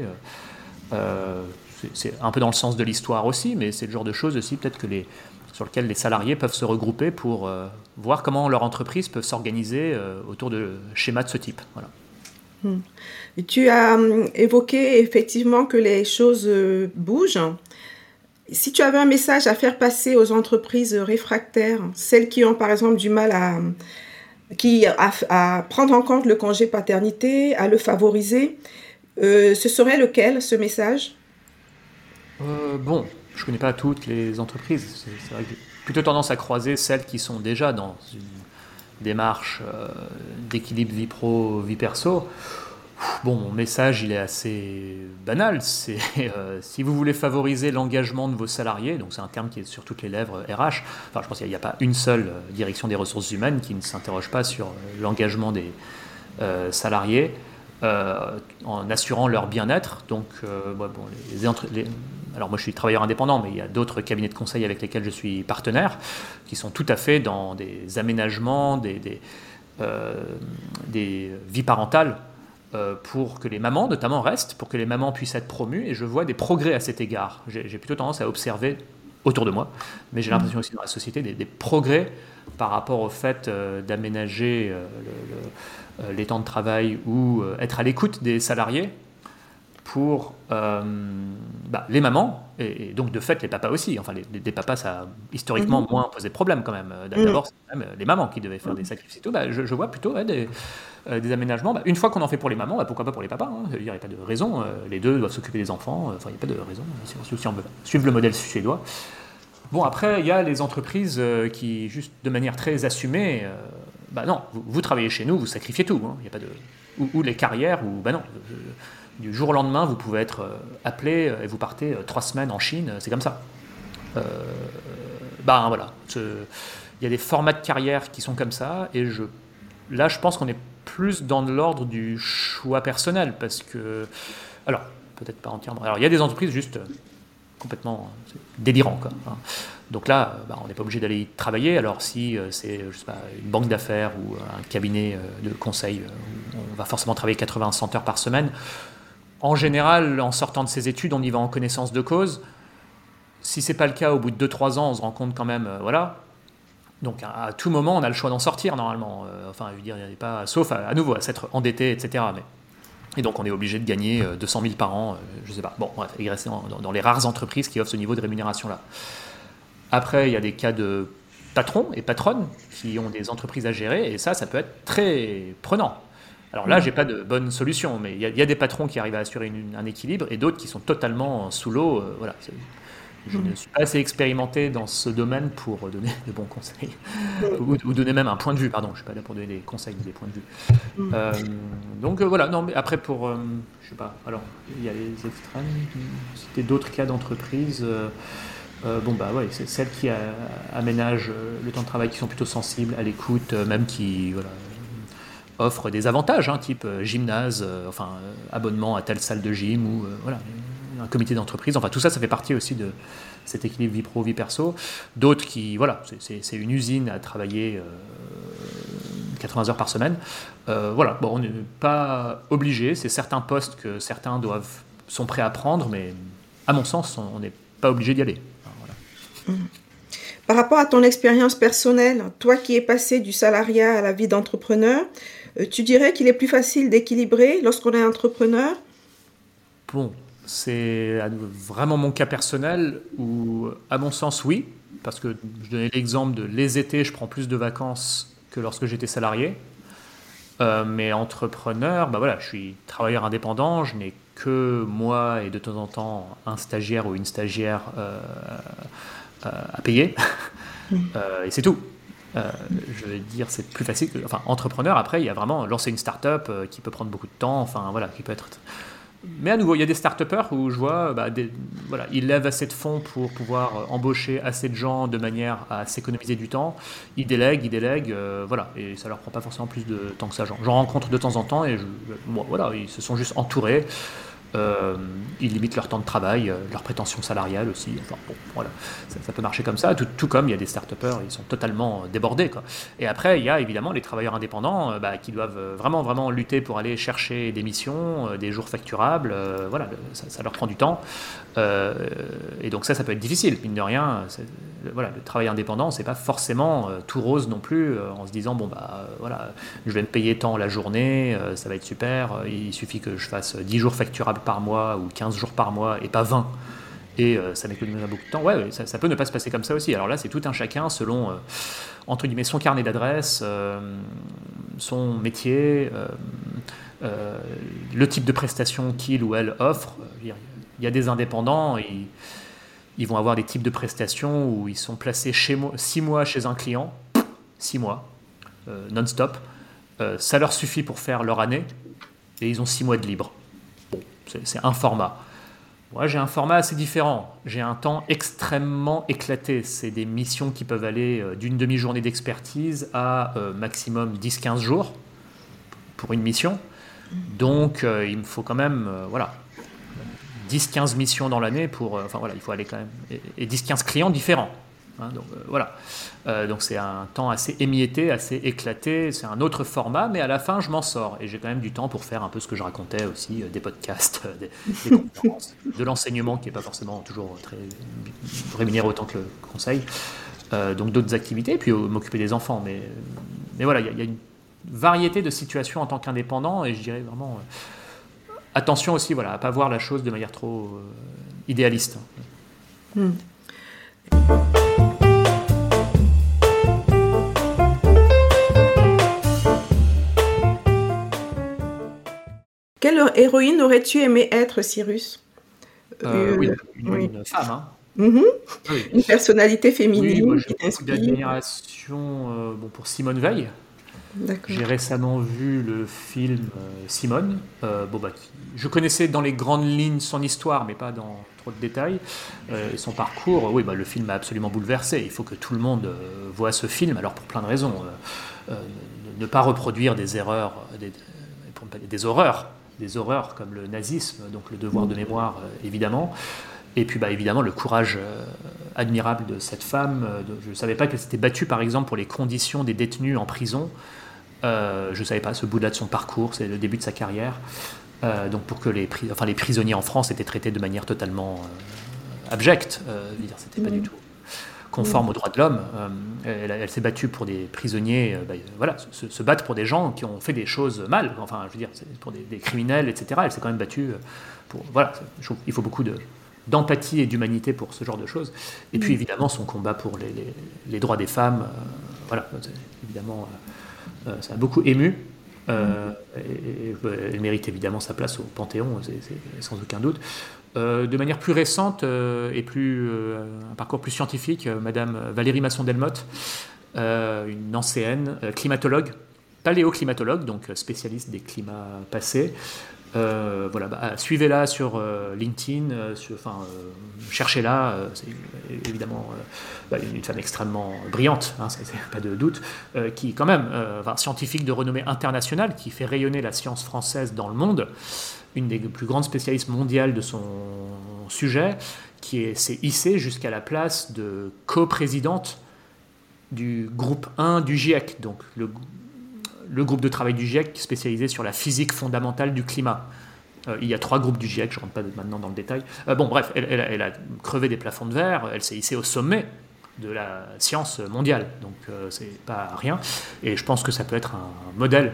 [1.94, 4.36] c'est un peu dans le sens de l'histoire aussi, mais c'est le genre de choses
[4.36, 5.08] aussi peut-être que les,
[5.54, 7.50] sur lequel les salariés peuvent se regrouper pour
[7.96, 9.98] voir comment leur entreprise peut s'organiser
[10.28, 11.62] autour de schémas de ce type.
[11.76, 11.88] Voilà.
[12.64, 12.80] Hmm.
[13.48, 17.40] Tu as hum, évoqué effectivement que les choses euh, bougent.
[18.52, 22.72] Si tu avais un message à faire passer aux entreprises réfractaires, celles qui ont par
[22.72, 23.60] exemple du mal à,
[25.70, 28.58] prendre en compte le congé paternité, à le favoriser,
[29.22, 31.16] euh, ce serait lequel ce message?
[32.42, 35.06] Euh, Bon, je ne connais pas toutes les entreprises.
[35.06, 38.43] C'est vrai que j'ai plutôt tendance à croiser celles qui sont déjà dans une
[39.04, 39.62] démarche
[40.50, 42.28] d'équilibre vie pro, vie perso.
[43.24, 45.62] Bon, mon message, il est assez banal.
[45.62, 49.62] C'est euh, si vous voulez favoriser l'engagement de vos salariés, donc c'est un terme qui
[49.62, 50.84] est sur toutes les lèvres RH.
[51.10, 53.74] Enfin, je pense qu'il n'y a, pas une seule euh, direction des ressources humaines qui
[53.74, 55.72] ne s'interroge pas sur euh, l'engagement des
[56.72, 57.32] salariés
[57.84, 60.04] en assurant leur bien-être.
[60.08, 60.26] Donc,
[60.76, 60.88] bon,
[61.32, 61.86] les,
[62.36, 64.82] alors moi je suis travailleur indépendant, mais il y a d'autres cabinets de conseil avec
[64.82, 65.98] lesquels je suis partenaire,
[66.46, 69.22] qui sont tout à fait dans des aménagements, des, des,
[70.88, 72.18] des vies parentales
[73.04, 76.06] pour que les mamans notamment restent, pour que les mamans puissent être promues, et je
[76.06, 77.44] vois des progrès à cet égard.
[77.48, 78.78] J'ai plutôt tendance à observer
[79.26, 79.72] autour de moi,
[80.12, 82.12] mais j'ai l'impression aussi dans la société des, progrès
[82.58, 83.50] par rapport au fait
[83.88, 84.74] d'aménager
[86.16, 88.90] les temps de travail ou être à l'écoute des salariés
[89.84, 90.82] pour euh,
[91.70, 94.00] bah, les mamans, et, donc de fait les papas aussi.
[94.00, 95.88] Enfin, les, papas, ça a historiquement mhm.
[95.90, 96.94] moins posé de problème quand même.
[97.12, 97.26] Mhm.
[97.26, 99.32] D'abord, c'est même les mamans qui devaient faire des sacrifices et tout.
[99.32, 100.48] Bah, je, vois plutôt des,
[101.08, 101.74] euh, des, aménagements.
[101.74, 103.70] Bah, une fois qu'on en fait pour les mamans, pourquoi pas pour les papas hein.
[103.78, 104.62] Il n'y a pas de raison.
[104.62, 106.14] Euh, les deux doivent s'occuper des enfants.
[106.16, 106.84] Enfin, il n'y a pas de raison.
[107.06, 108.82] Si on veut suivre le modèle suédois.
[109.72, 113.44] Bon, après, il y a les entreprises qui, juste de manière très assumée,
[114.12, 116.00] bah non, vous, travaillez chez nous, vous sacrifiez tout.
[116.06, 116.16] Hein.
[116.20, 116.48] Il y a pas de...
[117.16, 118.22] Ou, les carrières, ou bah non
[119.20, 122.22] du jour au lendemain, vous pouvez être euh, appelé euh, et vous partez euh, trois
[122.22, 123.42] semaines en Chine, c'est comme ça.
[125.44, 129.06] ben voilà, il y a des formats de carrière qui sont comme ça, et
[129.92, 134.08] là, je pense qu'on est plus dans l'ordre du choix personnel, parce que,
[134.68, 134.82] alors,
[135.16, 135.84] peut-être pas entièrement.
[135.84, 136.80] Alors, il y a des entreprises juste
[137.60, 138.12] complètement
[138.58, 139.00] délirantes.
[139.00, 139.38] Quoi, hein.
[139.90, 141.78] Donc là, bah, on n'est pas obligé d'aller travailler.
[141.78, 146.02] Alors si c'est une banque d'affaires ou un cabinet de conseil,
[146.56, 148.50] on va forcément travailler 80-100 heures par semaine.
[149.44, 152.42] En général, en sortant de ses études, on y va en connaissance de cause.
[153.42, 155.44] Si c'est pas le cas, au bout de 2-3 ans, on se rend compte quand
[155.44, 156.22] même, euh, voilà.
[157.02, 159.26] Donc à, tout moment, on a le choix d'en sortir normalement.
[159.28, 161.92] Euh, enfin, je veux dire, il n'y a pas, sauf à, nouveau à s'être endetté,
[161.92, 162.24] etc.
[162.34, 162.42] Mais,
[163.18, 165.76] et donc on est obligé de gagner 200 euh, 000 par an, je sais pas.
[165.78, 168.70] Bon, bref, il reste dans, dans, les rares entreprises qui offrent ce niveau de rémunération
[168.70, 168.80] là.
[169.92, 171.12] Après, il y a des cas de
[171.54, 175.54] patrons et patronnes qui ont des entreprises à gérer, et ça, ça peut être très
[175.62, 175.98] prenant.
[176.54, 176.82] Alors là, mm.
[176.84, 179.52] j'ai pas de bonne solution, mais il y, a des patrons qui arrivent à assurer
[179.76, 181.98] un équilibre et d'autres qui sont totalement sous l'eau.
[181.98, 182.36] Euh, voilà.
[183.26, 183.56] Je ne mm.
[183.56, 186.96] suis pas assez expérimenté dans ce domaine pour donner de bons conseils,
[187.42, 187.86] mm.
[187.86, 189.48] ou, donner même un point de vue, pardon, je ne suis pas là pour donner
[189.48, 191.12] des conseils, mais des points de vue.
[191.14, 191.34] Euh,
[192.02, 193.34] donc euh, voilà, non, mais après pour,
[193.82, 194.42] je sais pas, alors
[194.78, 195.66] il y a les extrêmes,
[196.36, 197.84] c'était d'autres cas d'entreprise.
[198.84, 200.08] bon bah ouais, c'est celles qui
[200.72, 201.32] aménagent
[201.66, 204.50] le temps de travail, qui sont plutôt sensibles à l'écoute, même qui voilà,
[205.60, 209.54] offre des avantages, hein, type euh, gymnase, euh, enfin euh, abonnement à telle salle de
[209.54, 210.40] gym ou voilà,
[211.02, 211.78] un comité d'entreprise.
[211.78, 212.92] Enfin, tout ça, ça fait partie aussi de
[213.46, 214.76] cet équilibre vie pro, vie perso.
[215.16, 217.82] D'autres qui, voilà, c'est une usine à travailler
[219.40, 220.16] 80 heures par semaine.
[220.68, 222.96] voilà, bon, on n'est pas obligé.
[222.96, 226.14] C'est certains postes que certains doivent, sont prêts à prendre, mais
[226.68, 228.40] à mon sens, on n'est pas obligé d'y aller.
[230.48, 234.28] Par rapport à ton expérience personnelle, toi qui es passé du salariat à la vie
[234.28, 235.06] d'entrepreneur,
[235.72, 238.76] tu dirais qu'il est plus facile d'équilibrer lorsqu'on est entrepreneur?
[239.94, 240.12] Bon,
[240.46, 244.66] c'est vraiment mon cas personnel où, à mon sens, oui,
[245.04, 248.86] parce que je donnais l'exemple de les étés, je prends plus de vacances que lorsque
[248.86, 249.56] j'étais salarié.
[250.62, 255.60] Euh, mais entrepreneur, bah voilà, je suis travailleur indépendant, je n'ai que moi et de
[255.60, 258.20] temps en temps un stagiaire ou une stagiaire euh,
[259.44, 260.16] à payer,
[260.92, 260.98] mm.
[261.46, 261.78] et c'est tout.
[262.36, 262.52] Euh,
[262.98, 264.20] je veux dire, c'est plus facile que.
[264.26, 267.28] Enfin, entrepreneur, après, il y a vraiment lancer une start-up euh, qui peut prendre beaucoup
[267.28, 268.48] de temps, enfin, voilà, qui peut être.
[269.40, 271.28] Mais à nouveau, il y a des start-upers où je vois, bah,
[271.88, 275.60] voilà, ils lèvent assez de fonds pour pouvoir euh, embaucher assez de gens de manière
[275.70, 276.76] à s'économiser du temps.
[277.16, 278.14] Ils délèguent, ils délèguent,
[278.48, 280.44] voilà, et ça leur prend pas forcément plus de temps que ça.
[280.46, 281.86] J'en rencontre de temps en temps et je,
[282.28, 283.86] voilà, ils se sont juste entourés.
[284.56, 284.96] Euh,
[285.42, 287.92] ils limitent leur temps de travail, euh, leur prétention salariale aussi.
[288.54, 288.70] Voilà,
[289.08, 289.96] ça, peut marcher comme ça.
[289.96, 292.50] Tout, comme il y a des start-upers, ils sont totalement débordés.
[292.50, 292.64] Quoi.
[293.00, 296.30] Et après, il y a évidemment les travailleurs indépendants euh, bah, qui doivent vraiment, vraiment
[296.30, 299.36] lutter pour aller chercher des missions, des jours facturables.
[299.70, 301.02] voilà, ça, leur prend du temps.
[301.58, 303.58] et donc ça, ça peut être difficile.
[303.64, 304.26] Mine de rien,
[304.94, 307.98] voilà, le travail indépendant, c'est pas forcément tout rose non plus.
[308.00, 309.52] en se disant bon bah voilà,
[309.86, 312.44] je vais me payer tant la journée, ça va être super.
[312.48, 316.04] il suffit que je fasse 10 jours facturables par mois ou 15 jours par mois
[316.04, 316.48] et pas 20
[317.18, 318.42] et euh, ça m'économisera beaucoup de temps.
[318.42, 319.94] Ouais, ça, peut ne pas se passer comme ça aussi.
[319.94, 321.36] Alors là, c'est tout un chacun selon, euh,
[322.08, 323.98] entre guillemets, son carnet d'adresse, euh,
[324.78, 325.92] son métier,
[327.02, 329.96] le type de prestation qu'il ou elle offre.
[330.24, 330.34] Il
[330.84, 331.78] y a des indépendants,
[332.98, 336.26] ils, vont avoir des types de prestations où ils sont placés chez moi, 6 mois
[336.26, 336.94] chez un client,
[337.60, 338.10] 6 mois,
[338.92, 339.38] non-stop.
[340.18, 341.64] ça leur suffit pour faire leur année
[342.42, 343.32] et ils ont 6 mois de libre.
[344.26, 345.18] C'est un format.
[345.94, 347.36] Moi, j'ai un format assez différent.
[347.46, 349.62] J'ai un temps extrêmement éclaté.
[349.62, 354.92] C'est des missions qui peuvent aller euh, d'une demi-journée d'expertise à euh, maximum 10-15 jours
[355.98, 356.58] pour une mission.
[357.38, 359.36] Donc, euh, il me faut quand même, voilà,
[360.50, 361.94] 10-15 missions dans l'année pour.
[361.94, 362.90] enfin, voilà, il faut aller quand même.
[363.38, 364.50] Et, 10-15 clients différents.
[365.00, 365.76] Hein, donc voilà.
[366.48, 369.12] donc c'est un temps assez émietté, assez éclaté.
[369.12, 371.62] C'est un autre format, mais à la fin, je m'en sors et j'ai quand même
[371.62, 374.50] du temps pour faire un peu ce que je racontais aussi, des podcasts, des,
[374.90, 377.58] conférences, de l'enseignement qui n'est pas forcément toujours très
[378.58, 379.82] rémunéré autant que le conseil.
[380.52, 382.62] donc d'autres activités, et puis m'occuper des enfants.
[382.64, 382.82] Mais,
[383.58, 384.18] mais voilà, il y, a une
[384.66, 387.40] variété de situations en tant qu'indépendant et je dirais vraiment
[388.56, 390.82] attention aussi voilà, à ne pas voir la chose de manière trop euh,
[391.48, 391.98] idéaliste.
[392.96, 393.12] Hmm.
[402.84, 405.24] Quelle héroïne aurais-tu aimé être, Cyrus?
[406.04, 407.50] Euh, oui, une, femme.
[407.50, 407.66] Hein.
[407.96, 408.26] Mhm.
[408.92, 410.98] Une personnalité féminine oui, qui t'inspire.
[410.98, 413.48] d'admiration euh, bon, pour Simone Veil.
[414.50, 416.60] J'ai récemment vu le film euh,
[416.90, 417.40] Simone.
[417.64, 418.10] Euh, bah,
[418.58, 422.00] je connaissais dans les grandes lignes son histoire, mais pas dans trop de détails.
[422.52, 425.00] Euh, son parcours, oui, bah, le film m'a absolument bouleversé.
[425.00, 425.90] Il faut que tout le monde
[426.36, 427.72] voit ce film, alors pour plein de raisons.
[429.20, 430.92] ne pas reproduire des erreurs, des,
[431.88, 432.50] des, horreurs,
[432.80, 436.14] des horreurs comme le nazisme, donc le devoir de mémoire, évidemment.
[436.76, 438.00] Et puis bah, évidemment le courage
[438.76, 440.08] admirable de cette femme.
[440.44, 443.26] je ne savais pas qu'elle s'était battue par exemple pour les conditions des détenus en
[443.26, 443.70] prison.
[444.44, 446.92] Euh, je ne savais pas ce bout-là de son parcours, c'est le début de sa
[446.92, 447.40] carrière.
[448.04, 451.36] Euh, donc pour que les, enfin, les prisonniers en France étaient traités de manière totalement
[451.36, 452.82] euh, abjecte,
[453.38, 453.94] c'était pas du tout
[454.74, 455.60] conforme aux droits de l'homme.
[456.26, 460.20] elle, s'est battue pour des prisonniers, bah, voilà, se, battre pour des gens qui ont
[460.20, 461.70] fait des choses mal, enfin, je veux dire,
[462.00, 463.22] pour des, criminels, etc.
[463.24, 463.92] Elle s'est quand même battue
[464.50, 464.92] pour, voilà,
[465.48, 465.96] il faut beaucoup de,
[466.48, 468.34] d'empathie et d'humanité pour ce genre de choses.
[468.74, 469.98] Et puis évidemment son combat pour
[470.68, 471.48] les, droits des femmes,
[472.08, 472.28] voilà,
[472.84, 473.28] évidemment
[474.08, 474.98] euh, ça a beaucoup ému.
[475.50, 476.76] Euh, et,
[477.12, 478.82] elle mérite évidemment sa place au Panthéon,
[479.40, 480.00] sans aucun doute.
[480.56, 482.92] Euh, de manière plus récente et plus
[483.52, 486.06] un parcours plus scientifique, Madame Valérie Masson-Delmotte,
[486.76, 488.92] une ancienne climatologue,
[489.44, 492.34] paléoclimatologue, donc spécialiste des climats passés,
[492.96, 495.96] euh, bah, suivez-la sur euh, LinkedIn, euh,
[497.10, 497.76] cherchez-la.
[497.94, 498.08] c'est
[498.68, 499.10] évidemment
[499.72, 501.48] bah, une femme extrêmement brillante, hein,
[501.92, 502.42] pas de doute,
[502.96, 503.48] qui quand même,
[503.98, 507.68] scientifique de renommée internationale, qui fait rayonner la science française dans le monde,
[508.36, 510.22] une des plus grandes spécialistes mondiales de son
[511.10, 511.58] sujet,
[512.02, 515.40] qui s'est hissée jusqu'à la place de co-présidente
[516.32, 521.32] du groupe 1 du GIEC, donc le groupe de travail du GIEC spécialisé sur la
[521.32, 522.88] physique fondamentale du climat.
[523.48, 525.34] Euh, il y a trois groupes du GIEC, je ne rentre pas maintenant dans le
[525.34, 525.64] détail.
[525.88, 529.26] Euh, bon, bref, elle, a crevé des plafonds de verre, elle s'est hissée au sommet
[529.80, 532.80] de la science mondiale, donc euh, c'est pas rien.
[533.24, 534.94] Et je pense que ça peut être un modèle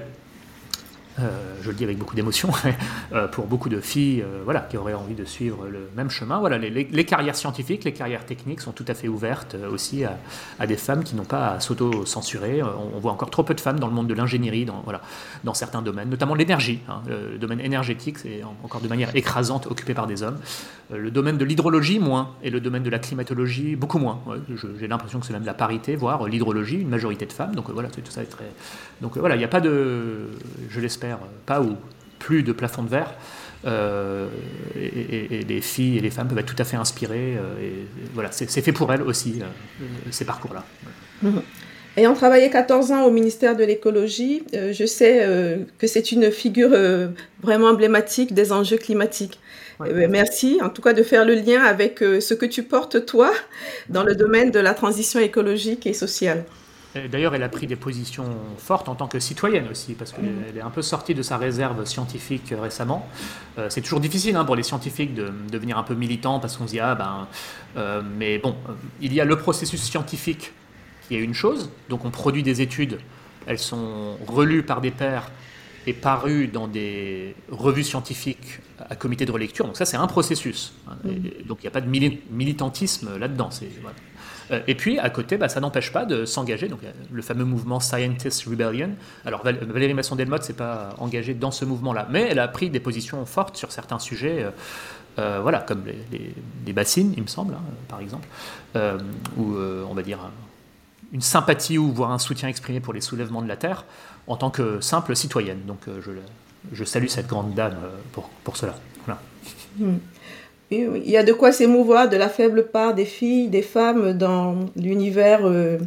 [1.62, 2.50] je le dis avec beaucoup d'émotion,
[3.14, 6.40] euh, pour beaucoup de filles euh, voilà, qui auraient envie de suivre le même chemin.
[6.40, 10.78] Voilà, les, carrières scientifiques, les carrières techniques sont tout à fait ouvertes aussi à, des
[10.78, 12.62] femmes qui n'ont pas à s'auto-censurer.
[12.64, 15.02] On, voit encore trop peu de femmes dans le monde de l'ingénierie, dans, voilà,
[15.44, 16.80] dans certains domaines, notamment l'énergie.
[16.88, 17.02] Hein.
[17.08, 20.38] Le domaine énergétique, c'est encore de manière écrasante occupé par des hommes.
[20.92, 24.20] Le domaine de l'hydrologie, moins, et le domaine de la climatologie, beaucoup moins.
[24.80, 27.56] J'ai l'impression que c'est même la parité, voire l'hydrologie, une majorité de femmes.
[27.56, 28.46] Donc voilà, tout ça est très.
[29.02, 30.30] Donc voilà, il n'y a pas de,
[30.70, 31.09] je l'espère,
[31.46, 31.78] pas ou
[32.20, 33.14] plus de plafond de verre.
[33.66, 34.28] Euh,
[34.76, 37.36] et, les filles et les femmes peuvent être tout à fait inspirées.
[37.38, 37.74] Euh, et,
[38.14, 40.64] voilà, c'est fait pour elles aussi, euh, ces parcours-là.
[41.98, 45.28] Ayant travaillé 14 ans au ministère de l'écologie, je sais
[45.80, 46.72] que c'est une figure
[47.42, 49.40] vraiment emblématique des enjeux climatiques.
[50.08, 53.34] merci en tout cas de faire le lien avec ce que tu portes toi
[53.90, 56.46] dans le domaine de la transition écologique et sociale.
[56.96, 58.26] D'ailleurs, elle a pris des positions
[58.58, 61.86] fortes en tant que citoyenne aussi, parce qu'elle est un peu sortie de sa réserve
[61.86, 63.08] scientifique euh, récemment.
[63.60, 66.66] Euh, c'est toujours difficile hein, pour les scientifiques de, devenir un peu militants, parce qu'on
[66.66, 67.28] se dit, ah ben.
[67.78, 68.56] Euh, mais bon,
[69.02, 70.52] il y a le processus scientifique
[71.08, 73.00] qui est une chose, donc on produit des études,
[73.46, 75.32] elles sont relues par des pairs
[75.86, 78.60] et parues dans des revues scientifiques
[78.90, 80.74] à comité de relecture, donc ça c'est un processus.
[80.88, 80.98] Hein.
[81.46, 83.50] donc il n'y a pas de militantisme là-dedans.
[83.82, 83.96] Voilà.
[84.52, 86.68] Euh, et puis, à côté, bah, ça n'empêche pas de s'engager.
[86.68, 86.80] Donc,
[87.12, 88.92] le fameux mouvement Scientist Rebellion.
[89.26, 93.26] Alors, Valérie Masson-Delmotte s'est pas engagée dans ce mouvement-là, mais elle a pris des positions
[93.26, 94.44] fortes sur certains sujets.
[94.44, 94.52] Euh,
[95.18, 95.84] euh, voilà, comme
[96.66, 98.28] les, bassines, il me semble, hein, par exemple,
[99.38, 100.20] ou on va dire
[101.12, 103.86] une sympathie ou voire un soutien exprimé pour les soulèvements de la Terre
[104.28, 105.62] en tant que simple citoyenne.
[105.66, 106.12] Donc je,
[106.72, 107.76] je salue cette grande dame
[108.14, 108.76] pour, pour cela.
[109.06, 109.20] Voilà.
[110.72, 114.56] Il y a de quoi s'émouvoir de la faible part des filles, des femmes dans
[114.76, 115.80] l'univers euh,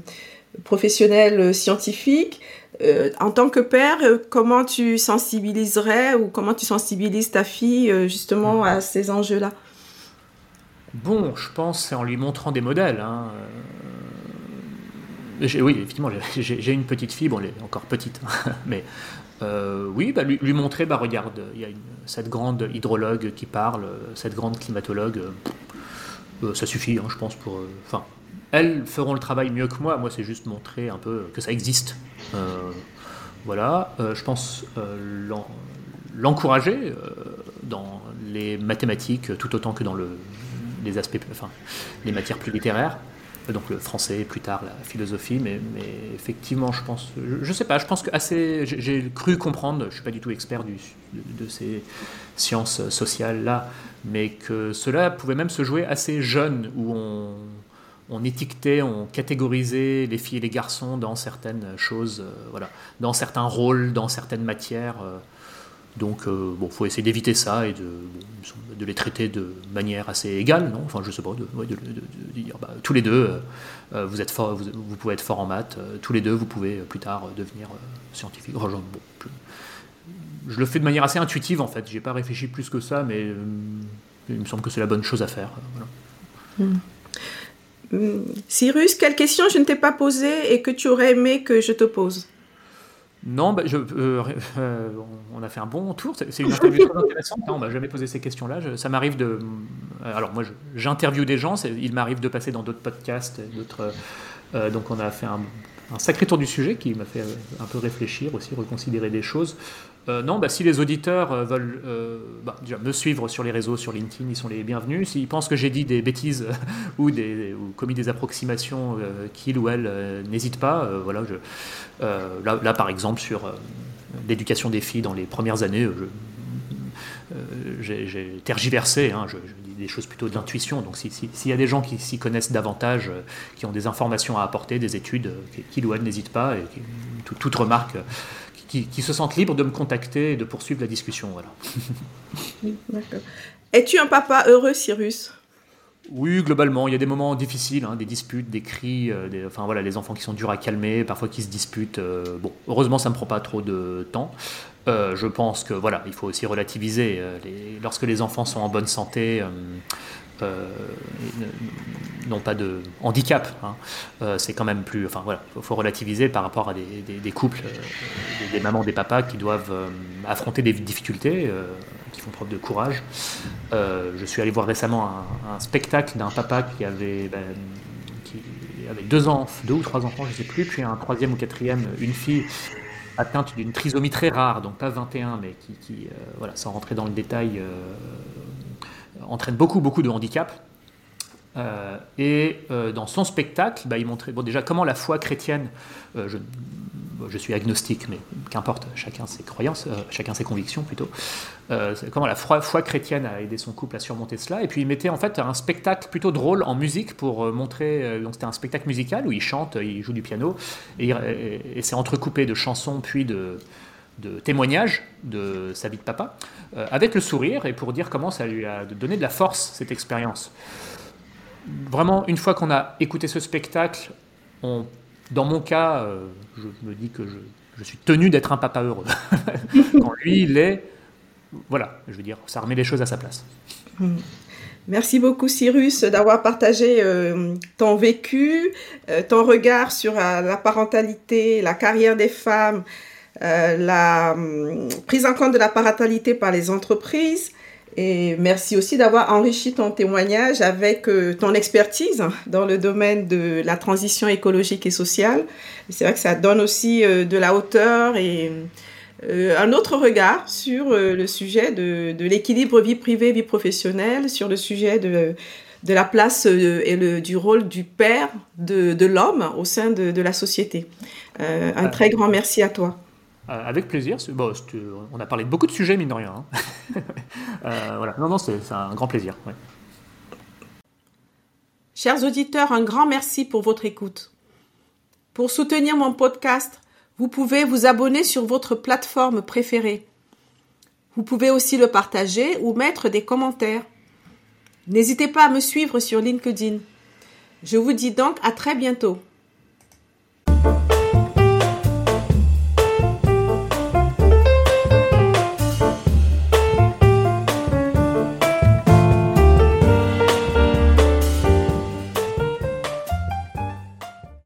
[0.65, 2.41] professionnel euh, scientifique.
[2.83, 8.65] Euh, en tant que père, comment tu sensibiliserais ou comment tu sensibilises ta fille justement
[8.65, 9.53] à ces enjeux-là?
[10.95, 13.01] Bon, je pense c'est en lui montrant des modèles.
[13.01, 13.31] Hein.
[15.41, 18.21] oui, effectivement, j'ai une petite fille, bon, elle est encore petite,
[18.67, 18.83] mais
[19.95, 21.69] oui, bah, lui, montrer, bah, regarde, il y a
[22.07, 25.23] cette grande hydrologue qui parle, cette grande climatologue,
[26.55, 27.61] ça suffit, hein, je pense, pour.
[27.87, 28.05] Enfin,
[28.51, 29.97] elles feront le travail mieux que moi.
[29.97, 31.97] Moi, c'est juste montrer un peu que ça existe.
[33.45, 33.95] voilà.
[33.99, 34.65] je pense
[36.15, 36.95] l'encourager
[37.63, 40.19] dans les mathématiques tout autant que dans le,
[40.85, 41.49] les aspects, enfin,
[42.05, 42.99] les matières plus littéraires.
[43.49, 45.61] Donc le français, plus tard la philosophie, mais,
[46.15, 47.09] effectivement, je pense,
[47.43, 50.31] je, sais pas, je pense que assez, j'ai cru comprendre, je suis pas du tout
[50.31, 51.83] expert de, ces
[52.37, 53.69] sciences sociales là,
[54.05, 57.35] mais que cela pouvait même se jouer assez jeune, où on,
[58.11, 62.69] on étiquetait, on catégorisait les filles et les garçons dans certaines choses, euh, voilà,
[63.01, 65.03] dans certains rôles, dans certaines matières.
[65.03, 65.19] Euh,
[65.97, 67.85] donc, euh, bon, faut essayer d'éviter ça et de,
[68.79, 70.81] de, les traiter de manière assez égale, non?
[70.85, 71.47] Enfin, je sais pas, de,
[72.35, 73.39] dire, bah, tous les deux, euh,
[73.95, 76.77] euh, vous, êtes fort, vous, pouvez être fort en maths, tous les deux, vous pouvez
[76.77, 77.69] plus tard devenir
[78.15, 78.55] scientifique.
[80.49, 81.87] je, le fais de manière assez intuitive, en fait.
[81.91, 83.27] J'ai pas réfléchi plus que ça, mais
[84.31, 85.51] il me semble que c'est la bonne chose à faire.
[86.59, 86.73] Hmm.
[87.91, 88.23] Hmm.
[88.49, 91.73] Cyrus, quelle question je ne t'ai pas posée et que tu aurais aimé que je
[91.73, 92.27] te pose?
[93.25, 94.25] Non, bah, je, euh,
[94.59, 94.89] euh,
[95.33, 96.17] on a fait un bon tour.
[96.17, 97.39] C'est une interview très intéressante.
[97.47, 98.77] Hein, on m'a jamais posé ces questions-là.
[98.77, 99.39] Ça m'arrive de.
[100.05, 100.43] Euh, alors moi,
[100.75, 101.55] j'interviewe des gens.
[101.65, 103.93] Il m'arrive de passer dans d'autres podcasts, d'autres.
[104.71, 105.41] donc on a fait un,
[105.95, 107.25] un, sacré tour du sujet qui m'a fait
[107.61, 109.57] un peu réfléchir aussi, reconsidérer des choses.
[110.09, 113.77] Euh, non, bah, si les auditeurs euh, veulent euh, bah, me suivre sur les réseaux,
[113.77, 115.11] sur LinkedIn, ils sont les bienvenus.
[115.11, 116.47] S'ils pensent que j'ai dit des bêtises
[116.99, 117.11] ou,
[117.77, 118.99] commis des approximations
[119.33, 120.89] qu'ils ou elles n'hésitent pas.
[121.05, 121.23] voilà,
[122.45, 123.53] là, par exemple, sur
[124.29, 125.89] l'éducation des filles dans les premières années,
[127.81, 129.13] j'ai tergiversé.
[129.13, 130.81] Hein, je, dis des choses plutôt d'intuition.
[130.81, 133.11] Donc, s'il y a des gens qui s'y connaissent davantage,
[133.57, 135.33] qui ont des informations à apporter, des études,
[135.71, 136.65] qu'ils ou elles n'hésitent pas, et
[137.39, 137.97] toute remarque
[138.81, 141.29] qui, se sentent libres de me contacter et de poursuivre la discussion.
[141.33, 141.49] Voilà.
[143.73, 145.33] Es-tu un papa heureux, Cyrus?
[146.11, 149.67] Oui, globalement, il y a des moments difficiles, hein, des disputes, des cris, euh, enfin
[149.67, 151.99] voilà, les enfants qui sont durs à calmer, parfois qui se disputent.
[151.99, 154.33] Euh, bon, heureusement, ça ne me prend pas trop de temps.
[154.89, 157.23] Euh, je pense que voilà, il faut aussi relativiser.
[157.83, 159.43] lorsque les enfants sont en bonne santé,
[162.29, 163.49] n'ont pas de handicap.
[163.63, 163.75] Hein.
[164.23, 165.07] Euh, c'est quand même plus.
[165.07, 169.23] Enfin voilà, il faut, relativiser par rapport à des, couples, euh, des, mamans, des papas
[169.23, 169.73] qui doivent
[170.27, 171.51] affronter des difficultés,
[172.13, 173.03] qui font preuve de courage.
[173.73, 175.11] je suis allé voir récemment
[175.49, 177.29] un, spectacle d'un papa qui avait.
[177.29, 177.43] Ben,
[178.91, 181.37] avait deux, ans, deux ou trois enfants, je ne sais plus, puis un troisième ou
[181.37, 182.45] quatrième, une fille
[183.17, 187.13] atteinte d'une trisomie très rare, donc pas 21, mais qui, voilà, sans rentrer dans le
[187.13, 187.63] détail,
[189.29, 190.53] entraîne beaucoup, beaucoup de handicap.
[191.57, 195.69] Euh, et euh, dans son spectacle, bah, il montrait déjà comment la foi chrétienne,
[196.17, 196.39] euh, je,
[197.29, 198.19] je, suis agnostique, mais
[198.51, 201.09] qu'importe, chacun ses croyances, chacun ses convictions plutôt,
[202.11, 204.63] comment la foi, chrétienne a aidé son couple à surmonter cela.
[204.63, 208.35] Et puis il mettait en fait un spectacle plutôt drôle en musique pour montrer, donc
[208.35, 210.57] c'était un spectacle musical où il chante, il joue du piano,
[210.99, 211.13] et
[211.83, 213.59] c'est entrecoupé de chansons puis de,
[214.19, 216.37] de témoignage de sa vie de papa,
[216.77, 219.73] euh, avec le sourire, et pour dire comment ça lui a donné de la force,
[219.75, 220.53] cette expérience.
[221.91, 224.11] Vraiment, une fois qu'on a écouté ce spectacle,
[224.63, 227.23] dans mon cas, euh, je me dis que
[227.79, 229.07] je, suis tenu d'être un papa heureux.
[229.93, 230.85] Quand lui, il est...
[231.69, 233.45] Voilà, je veux dire, ça remet les choses à sa place.
[234.89, 238.73] Merci beaucoup Cyrus d'avoir partagé euh, ton vécu,
[239.29, 242.85] ton regard sur la parentalité, la carrière des femmes,
[243.41, 247.53] euh, la hum, prise en compte de la parentalité par les entreprises.
[247.97, 253.63] Et merci aussi d'avoir enrichi ton témoignage avec euh, ton expertise dans le domaine de
[253.65, 255.45] la transition écologique et sociale.
[255.91, 258.51] C'est vrai que ça donne aussi euh, de la hauteur et
[259.57, 264.99] un autre regard sur le sujet de, l'équilibre vie privée, vie professionnelle, sur le sujet
[264.99, 265.37] de,
[265.85, 270.11] de la place et le, du rôle du père de, de l'homme au sein de,
[270.11, 270.89] de la société.
[271.39, 272.99] un très grand merci à toi.
[273.49, 274.19] Euh, avec plaisir.
[274.29, 274.53] Bon,
[275.13, 276.35] on a parlé de beaucoup de sujets, mine de rien.
[276.37, 276.45] Hein.
[277.65, 278.17] Euh, voilà.
[278.19, 279.37] Non, non, c'est un grand plaisir.
[281.95, 284.33] Chers auditeurs, un grand merci pour votre écoute.
[285.33, 286.81] Pour soutenir mon podcast,
[287.19, 290.05] vous pouvez vous abonner sur votre plateforme préférée.
[291.15, 293.85] Vous pouvez aussi le partager ou mettre des commentaires.
[294.89, 296.79] N'hésitez pas à me suivre sur LinkedIn.
[297.63, 299.19] Je vous dis donc à très bientôt.